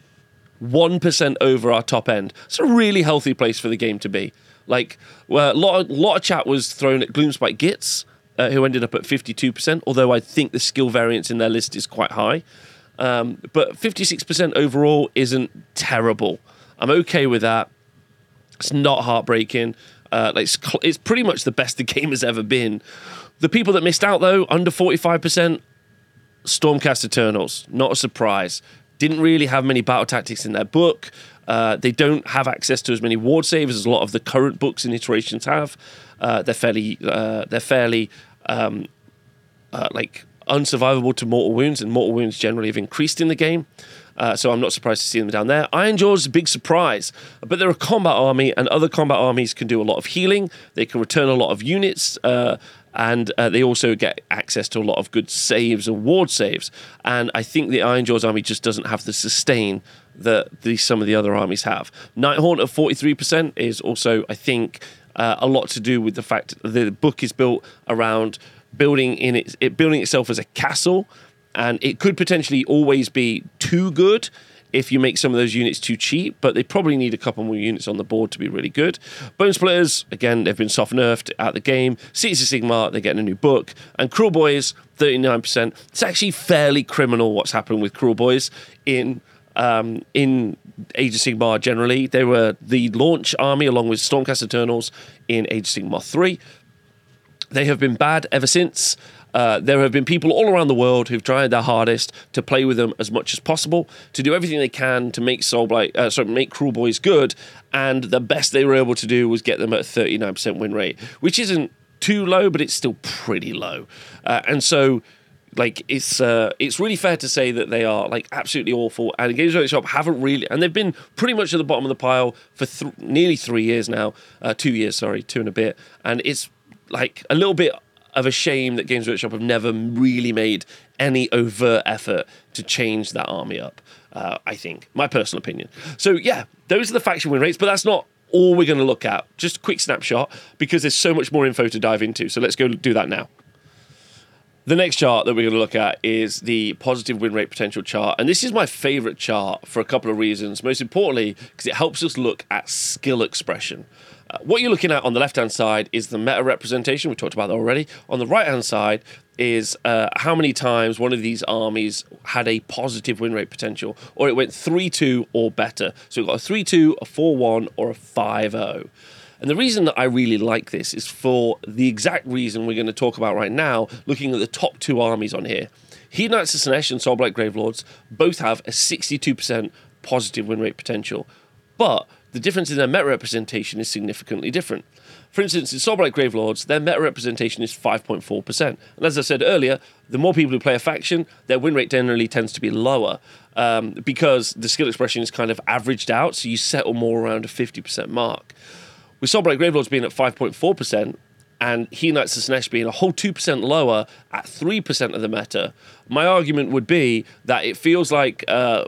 1% 0.63 1.37
over 1.41 1.73
our 1.73 1.83
top 1.83 2.09
end. 2.09 2.33
It's 2.47 2.59
a 2.59 2.67
really 2.67 3.03
healthy 3.03 3.35
place 3.35 3.59
for 3.59 3.69
the 3.69 3.77
game 3.77 3.99
to 4.01 4.09
be. 4.09 4.33
Like, 4.67 4.99
well, 5.29 5.53
a 5.53 5.55
lot, 5.55 5.81
of, 5.81 5.91
lot 5.91 6.17
of 6.17 6.23
chat 6.23 6.47
was 6.47 6.73
thrown 6.73 7.03
at 7.03 7.13
Gloomspite 7.13 7.57
Gitz, 7.57 8.05
uh, 8.39 8.51
who 8.51 8.65
ended 8.65 8.83
up 8.83 8.95
at 8.95 9.03
52%, 9.03 9.83
although 9.87 10.13
I 10.13 10.21
think 10.21 10.53
the 10.53 10.61
skill 10.61 10.91
variance 10.91 11.31
in 11.31 11.39
their 11.39 11.49
list 11.49 11.77
is 11.77 11.87
quite 11.87 12.13
high. 12.13 12.43
Um, 12.99 13.41
but 13.53 13.73
56% 13.75 14.55
overall 14.55 15.11
isn't 15.15 15.51
terrible. 15.75 16.39
I'm 16.79 16.91
okay 16.91 17.27
with 17.27 17.43
that. 17.43 17.69
It's 18.57 18.73
not 18.73 19.03
heartbreaking. 19.03 19.75
Uh, 20.15 20.33
it's, 20.37 20.57
it's 20.85 20.97
pretty 20.97 21.25
much 21.25 21.43
the 21.43 21.51
best 21.51 21.77
the 21.77 21.83
game 21.83 22.11
has 22.11 22.23
ever 22.23 22.45
been. 22.45 22.81
The 23.41 23.49
people 23.49 23.73
that 23.73 23.83
missed 23.83 24.05
out, 24.05 24.21
though, 24.21 24.47
under 24.49 24.71
45%, 24.71 25.61
Stormcast 26.45 27.05
Eternals. 27.05 27.67
Not 27.69 27.91
a 27.91 27.97
surprise. 27.97 28.63
Didn't 28.99 29.21
really 29.21 29.47
have 29.47 29.65
many 29.65 29.81
battle 29.81 30.07
tactics 30.07 30.47
in 30.47 30.53
their 30.53 30.65
book. 30.65 31.11
Uh, 31.49 31.75
they 31.77 31.91
don't 31.91 32.25
have 32.29 32.47
access 32.47 32.81
to 32.83 32.93
as 32.93 33.03
many 33.03 33.17
ward 33.17 33.45
saves 33.45 33.75
as 33.75 33.87
a 33.87 33.91
lot 33.91 34.03
of 34.03 34.13
the 34.13 34.21
current 34.21 34.61
books 34.61 34.85
and 34.85 34.95
iterations 34.95 35.47
have. 35.47 35.77
Uh, 36.21 36.43
they're 36.43 36.55
fairly, 36.55 36.97
uh, 37.05 37.45
they're 37.47 37.59
fairly 37.59 38.09
um, 38.47 38.87
uh, 39.73 39.89
like 39.91 40.25
unsurvivable 40.47 41.17
to 41.17 41.27
mortal 41.27 41.53
wounds, 41.53 41.83
and 41.83 41.91
mortal 41.91 42.15
wounds 42.15 42.39
generally 42.39 42.69
have 42.69 42.79
increased 42.79 43.21
in 43.21 43.27
the 43.27 43.35
game. 43.35 43.67
Uh, 44.17 44.37
so 44.37 44.51
I'm 44.51 44.61
not 44.61 44.73
surprised 44.73 45.03
to 45.03 45.09
see 45.09 45.19
them 45.19 45.29
down 45.29 45.47
there. 45.47 45.69
Ironjawz 45.73 46.19
is 46.19 46.27
a 46.27 46.31
big 46.31 46.49
surprise, 46.49 47.13
but 47.41 47.59
they're 47.59 47.71
a 47.71 47.75
combat 47.75 48.15
army, 48.15 48.57
and 48.57 48.69
other 48.69 48.89
combat 48.89 49.19
armies 49.19 49.55
can 49.55 49.67
do 49.67 49.81
a 49.81 49.85
lot 49.85 49.97
of 49.97 50.07
healing. 50.07 50.51
They 50.75 50.87
can 50.87 51.01
return 51.01 51.29
a 51.29 51.35
lot 51.35 51.51
of 51.51 51.63
units. 51.63 52.19
Uh, 52.23 52.59
and 52.95 53.33
uh, 53.37 53.49
they 53.49 53.63
also 53.63 53.95
get 53.95 54.21
access 54.31 54.69
to 54.69 54.79
a 54.79 54.85
lot 54.85 54.99
of 54.99 55.11
good 55.11 55.29
saves 55.29 55.89
and 55.89 56.05
ward 56.05 56.31
saves. 56.31 56.71
And 57.05 57.31
I 57.35 57.43
think 57.43 57.71
the 57.71 57.81
Ironjawz 57.81 58.25
army 58.25 58.41
just 58.41 58.63
doesn't 58.63 58.87
have 58.87 59.05
the 59.05 59.13
sustain 59.13 59.83
that 60.15 60.63
the, 60.63 60.77
some 60.77 61.01
of 61.01 61.09
the 61.09 61.15
other 61.17 61.35
armies 61.35 61.65
have. 61.65 61.91
Nighthaunt 62.17 62.61
at 62.61 62.69
43% 62.69 63.53
is 63.57 63.81
also, 63.81 64.25
I 64.29 64.35
think, 64.35 64.81
uh, 65.17 65.37
a 65.39 65.47
lot 65.47 65.69
to 65.71 65.81
do 65.81 66.01
with 66.01 66.15
the 66.15 66.23
fact 66.23 66.61
that 66.63 66.69
the 66.69 66.91
book 66.91 67.23
is 67.23 67.33
built 67.33 67.65
around 67.89 68.39
building 68.77 69.17
in 69.17 69.37
it 69.37 69.77
building 69.77 70.03
itself 70.03 70.29
as 70.29 70.37
a 70.37 70.45
castle 70.45 71.07
and 71.55 71.79
it 71.83 71.99
could 71.99 72.17
potentially 72.17 72.65
always 72.65 73.09
be 73.09 73.45
too 73.59 73.91
good 73.93 74.31
if 74.75 74.91
you 74.91 74.99
make 74.99 75.17
some 75.17 75.33
of 75.33 75.39
those 75.39 75.55
units 75.55 75.79
too 75.79 75.97
cheap, 75.97 76.37
but 76.41 76.57
they 76.57 76.65
probably 76.65 76.97
need 76.97 77.15
a 77.15 77.17
couple 77.17 77.45
more 77.45 77.55
units 77.55 77.87
on 77.87 77.97
the 77.97 78.03
board 78.03 78.33
to 78.33 78.41
be 78.41 78.49
really 78.49 78.69
good. 78.69 78.99
Bonesplitterz, 79.39 80.05
again, 80.11 80.43
they've 80.43 80.57
been 80.57 80.69
soft 80.69 80.93
nerfed 80.93 81.31
at 81.39 81.55
the 81.55 81.61
game. 81.61 81.97
Cities 82.13 82.43
of 82.43 82.49
Sigmar, 82.49 82.91
they're 82.91 83.01
getting 83.01 83.21
a 83.21 83.23
new 83.23 83.37
book. 83.37 83.73
And 84.01 84.11
Kruleboyz, 84.11 84.75
39%. 84.99 85.73
It's 85.89 86.03
actually 86.03 86.33
fairly 86.33 86.83
criminal 86.83 87.35
what's 87.35 87.53
happened 87.53 87.83
with 87.83 87.93
Kruleboyz 87.95 88.51
in 88.85 89.21
um, 89.57 90.03
in 90.13 90.57
Age 90.97 91.15
of 91.15 91.21
Sigmar 91.21 91.61
generally. 91.61 92.09
They 92.09 92.25
were 92.25 92.57
the 92.61 92.89
launch 92.91 93.37
army 93.39 93.67
along 93.67 93.89
with 93.89 94.01
Stormcast 94.01 94.43
Eternals 94.43 94.91
in 95.29 95.47
Age 95.53 95.77
of 95.77 95.85
Sigmar 95.85 96.03
3. 96.03 96.37
They 97.51 97.65
have 97.67 97.79
been 97.79 97.95
bad 97.95 98.27
ever 98.33 98.49
since. 98.49 98.97
Uh, 99.35 99.61
there 99.61 99.81
have 99.81 99.93
been 99.93 100.05
people 100.05 100.31
all 100.31 100.49
around 100.49 100.69
the 100.69 100.75
world 100.75 101.09
who've 101.09 101.23
tried 101.23 101.49
their 101.49 101.63
hardest 101.63 102.13
to 102.33 102.43
play 102.43 102.65
with 102.65 102.77
them 102.77 102.95
as 102.99 103.11
much 103.11 103.35
as 103.35 103.41
possible, 103.41 103.89
to 104.13 104.23
do 104.23 104.35
everything 104.35 104.59
they 104.59 104.69
can 104.69 105.11
to 105.11 105.21
make 105.21 105.43
Soulblight, 105.43 105.95
uh, 105.97 106.09
sorry, 106.09 106.29
make 106.29 106.51
Kruleboyz 106.51 107.03
good, 107.03 107.35
and 107.73 108.05
the 108.05 108.21
best 108.21 108.53
they 108.53 108.65
were 108.65 108.75
able 108.75 108.95
to 108.95 109.07
do 109.07 109.29
was 109.29 109.43
get 109.43 109.59
them 109.59 109.73
at 109.73 109.81
a 109.81 109.83
39% 109.83 110.57
win 110.59 110.73
rate, 110.73 110.99
which 111.21 111.39
isn't 111.39 111.73
too 112.01 112.25
low, 112.25 112.49
but 112.49 112.61
it's 112.61 112.75
still 112.75 112.97
pretty 113.03 113.53
low. 113.53 113.87
Uh, 114.25 114.41
and 114.47 114.63
so 114.63 115.03
like 115.57 115.85
it's 115.89 116.21
uh, 116.21 116.51
it's 116.59 116.81
really 116.81 116.97
fair 116.97 117.17
to 117.17 117.29
say 117.29 117.53
that 117.53 117.71
they 117.71 117.85
are 117.85 118.09
like 118.09 118.27
absolutely 118.33 118.73
awful. 118.73 119.15
And 119.19 119.35
Games 119.37 119.55
Workshop 119.55 119.87
haven't 119.87 120.21
really, 120.21 120.49
and 120.51 120.63
they've 120.63 120.73
been 120.73 120.95
pretty 121.17 121.35
much 121.35 121.55
at 121.55 121.59
the 121.59 121.65
bottom 121.65 121.85
of 121.85 121.89
the 121.89 121.95
pile 121.95 122.35
for 122.55 122.67
th- 122.67 122.97
nearly 122.99 123.37
three 123.37 123.65
years 123.65 123.89
now, 123.89 124.15
uh, 124.43 124.55
two 124.55 124.73
years, 124.73 124.97
sorry, 124.97 125.23
two 125.23 125.41
and 125.41 125.49
a 125.49 125.53
bit. 125.53 125.79
And 126.05 126.21
it's 126.25 126.51
like 126.91 127.25
a 127.31 127.35
little 127.35 127.55
bit 127.55 127.73
of 128.15 128.27
a 128.27 128.31
shame 128.31 128.77
that 128.77 128.87
Games 128.87 129.09
Workshop 129.09 129.33
have 129.33 129.41
never 129.41 129.73
really 129.73 130.33
made 130.33 130.65
any 130.99 131.31
overt 131.33 131.83
effort 131.87 132.27
to 132.55 132.63
change 132.63 133.13
that 133.13 133.27
army 133.27 133.61
up. 133.61 133.81
Uh, 134.13 134.39
I 134.47 134.55
think 134.55 134.89
my 134.95 135.07
personal 135.07 135.39
opinion. 135.41 135.69
So 135.97 136.13
yeah, 136.13 136.45
those 136.69 136.91
are 136.91 136.95
the 136.95 137.01
faction 137.01 137.31
win 137.31 137.41
rates, 137.41 137.59
but 137.59 137.67
that's 137.67 137.85
not 137.85 138.07
all 138.33 138.55
we're 138.55 138.67
going 138.67 138.79
to 138.79 138.85
look 138.85 139.05
at. 139.05 139.27
Just 139.37 139.59
a 139.59 139.61
quick 139.61 139.81
snapshot 139.81 140.31
because 140.59 140.83
there's 140.83 140.97
so 140.97 141.15
much 141.15 141.31
more 141.33 141.47
info 141.47 141.69
to 141.69 141.79
dive 141.79 142.03
into. 142.03 142.29
So 142.29 142.41
let's 142.41 142.57
go 142.57 142.69
do 142.69 142.95
that 142.95 143.09
now. 143.09 143.29
The 144.67 144.77
next 144.77 144.97
chart 144.97 145.27
that 145.27 145.35
we're 145.35 145.43
going 145.43 145.53
to 145.53 145.59
look 145.59 145.75
at 145.75 145.99
is 146.03 146.41
the 146.41 146.73
positive 146.75 147.21
win 147.21 147.35
rate 147.35 147.51
potential 147.51 147.83
chart. 147.83 148.17
And 148.19 148.27
this 148.27 148.43
is 148.43 148.51
my 148.51 148.65
favorite 148.65 149.19
chart 149.19 149.69
for 149.69 149.81
a 149.81 149.85
couple 149.85 150.11
of 150.11 150.17
reasons. 150.17 150.63
Most 150.63 150.81
importantly, 150.81 151.37
because 151.51 151.67
it 151.67 151.75
helps 151.75 152.03
us 152.03 152.17
look 152.17 152.47
at 152.51 152.71
skill 152.71 153.23
expression. 153.23 153.85
Uh, 154.31 154.39
what 154.43 154.63
you're 154.63 154.71
looking 154.71 154.91
at 154.91 155.05
on 155.05 155.13
the 155.13 155.21
left 155.21 155.37
hand 155.37 155.53
side 155.53 155.89
is 155.93 156.09
the 156.09 156.19
meta 156.19 156.43
representation. 156.43 157.11
We 157.11 157.15
talked 157.15 157.35
about 157.35 157.49
that 157.49 157.55
already. 157.55 157.87
On 158.09 158.19
the 158.19 158.27
right 158.27 158.47
hand 158.47 158.65
side 158.65 159.03
is 159.39 159.77
uh, 159.85 160.09
how 160.17 160.35
many 160.35 160.53
times 160.53 160.99
one 160.99 161.13
of 161.13 161.21
these 161.21 161.43
armies 161.45 162.05
had 162.25 162.49
a 162.49 162.61
positive 162.61 163.21
win 163.21 163.33
rate 163.33 163.51
potential, 163.51 163.97
or 164.15 164.29
it 164.29 164.37
went 164.37 164.53
3 164.53 164.89
2 164.89 165.27
or 165.33 165.51
better. 165.51 165.93
So 166.09 166.21
we've 166.21 166.29
got 166.29 166.37
a 166.37 166.39
3 166.39 166.65
2, 166.65 166.97
a 167.03 167.05
4 167.05 167.37
1, 167.37 167.69
or 167.77 167.91
a 167.91 167.95
5 167.95 168.53
0. 168.53 168.89
And 169.41 169.51
the 169.51 169.57
reason 169.57 169.85
that 169.85 169.99
I 169.99 170.05
really 170.05 170.39
like 170.39 170.71
this 170.71 170.95
is 170.95 171.07
for 171.07 171.59
the 171.67 171.89
exact 171.89 172.27
reason 172.27 172.67
we're 172.67 172.75
going 172.75 172.87
to 172.87 172.93
talk 172.93 173.19
about 173.19 173.37
right 173.37 173.53
now, 173.53 173.89
looking 174.07 174.33
at 174.33 174.41
the 174.41 174.47
top 174.47 174.79
two 174.79 175.01
armies 175.01 175.35
on 175.35 175.45
here. 175.45 175.69
Hedonites 176.11 176.55
of 176.55 176.61
Slaanesh 176.61 176.93
and 176.93 177.01
Soulblight 177.01 177.33
Gravelords 177.33 177.85
both 178.11 178.39
have 178.39 178.61
a 178.61 178.71
62% 178.71 179.71
positive 180.03 180.47
win 180.47 180.61
rate 180.61 180.77
potential, 180.77 181.27
but 181.77 182.07
the 182.35 182.41
difference 182.41 182.69
in 182.69 182.77
their 182.77 182.89
meta 182.89 183.05
representation 183.05 183.79
is 183.79 183.89
significantly 183.89 184.51
different. 184.51 184.85
For 185.31 185.41
instance, 185.41 185.73
in 185.73 185.79
Soulblight 185.79 186.11
Gravelords, 186.11 186.67
their 186.67 186.81
meta 186.81 187.01
representation 187.01 187.63
is 187.63 187.73
5.4%. 187.73 188.61
And 188.97 189.07
as 189.07 189.17
I 189.17 189.21
said 189.21 189.41
earlier, 189.41 189.79
the 190.11 190.19
more 190.19 190.35
people 190.35 190.51
who 190.51 190.59
play 190.59 190.75
a 190.75 190.81
faction, 190.81 191.27
their 191.47 191.61
win 191.61 191.75
rate 191.75 191.91
generally 191.91 192.27
tends 192.27 192.53
to 192.55 192.61
be 192.61 192.71
lower 192.71 193.21
um, 193.55 193.93
because 194.05 194.53
the 194.55 194.69
skill 194.69 194.89
expression 194.89 195.23
is 195.23 195.31
kind 195.31 195.53
of 195.53 195.61
averaged 195.69 196.11
out, 196.11 196.35
so 196.35 196.49
you 196.49 196.57
settle 196.57 196.93
more 196.93 197.21
around 197.21 197.45
a 197.45 197.49
50% 197.49 198.09
mark. 198.09 198.53
With 199.21 199.31
Soulblight 199.31 199.61
Gravelords 199.61 199.89
being 199.89 200.05
at 200.05 200.11
5.4%, 200.11 201.17
and 201.61 201.89
Hedonites 201.93 202.37
of 202.37 202.43
Slaanesh 202.43 202.69
being 202.69 202.85
a 202.85 202.91
whole 202.91 203.13
2% 203.13 203.63
lower 203.63 204.07
at 204.33 204.45
3% 204.45 205.15
of 205.15 205.23
the 205.23 205.29
meta, 205.29 205.73
my 206.09 206.27
argument 206.27 206.71
would 206.71 206.87
be 206.87 207.25
that 207.45 207.65
it 207.65 207.77
feels 207.77 208.11
like 208.11 208.45
uh, 208.49 208.87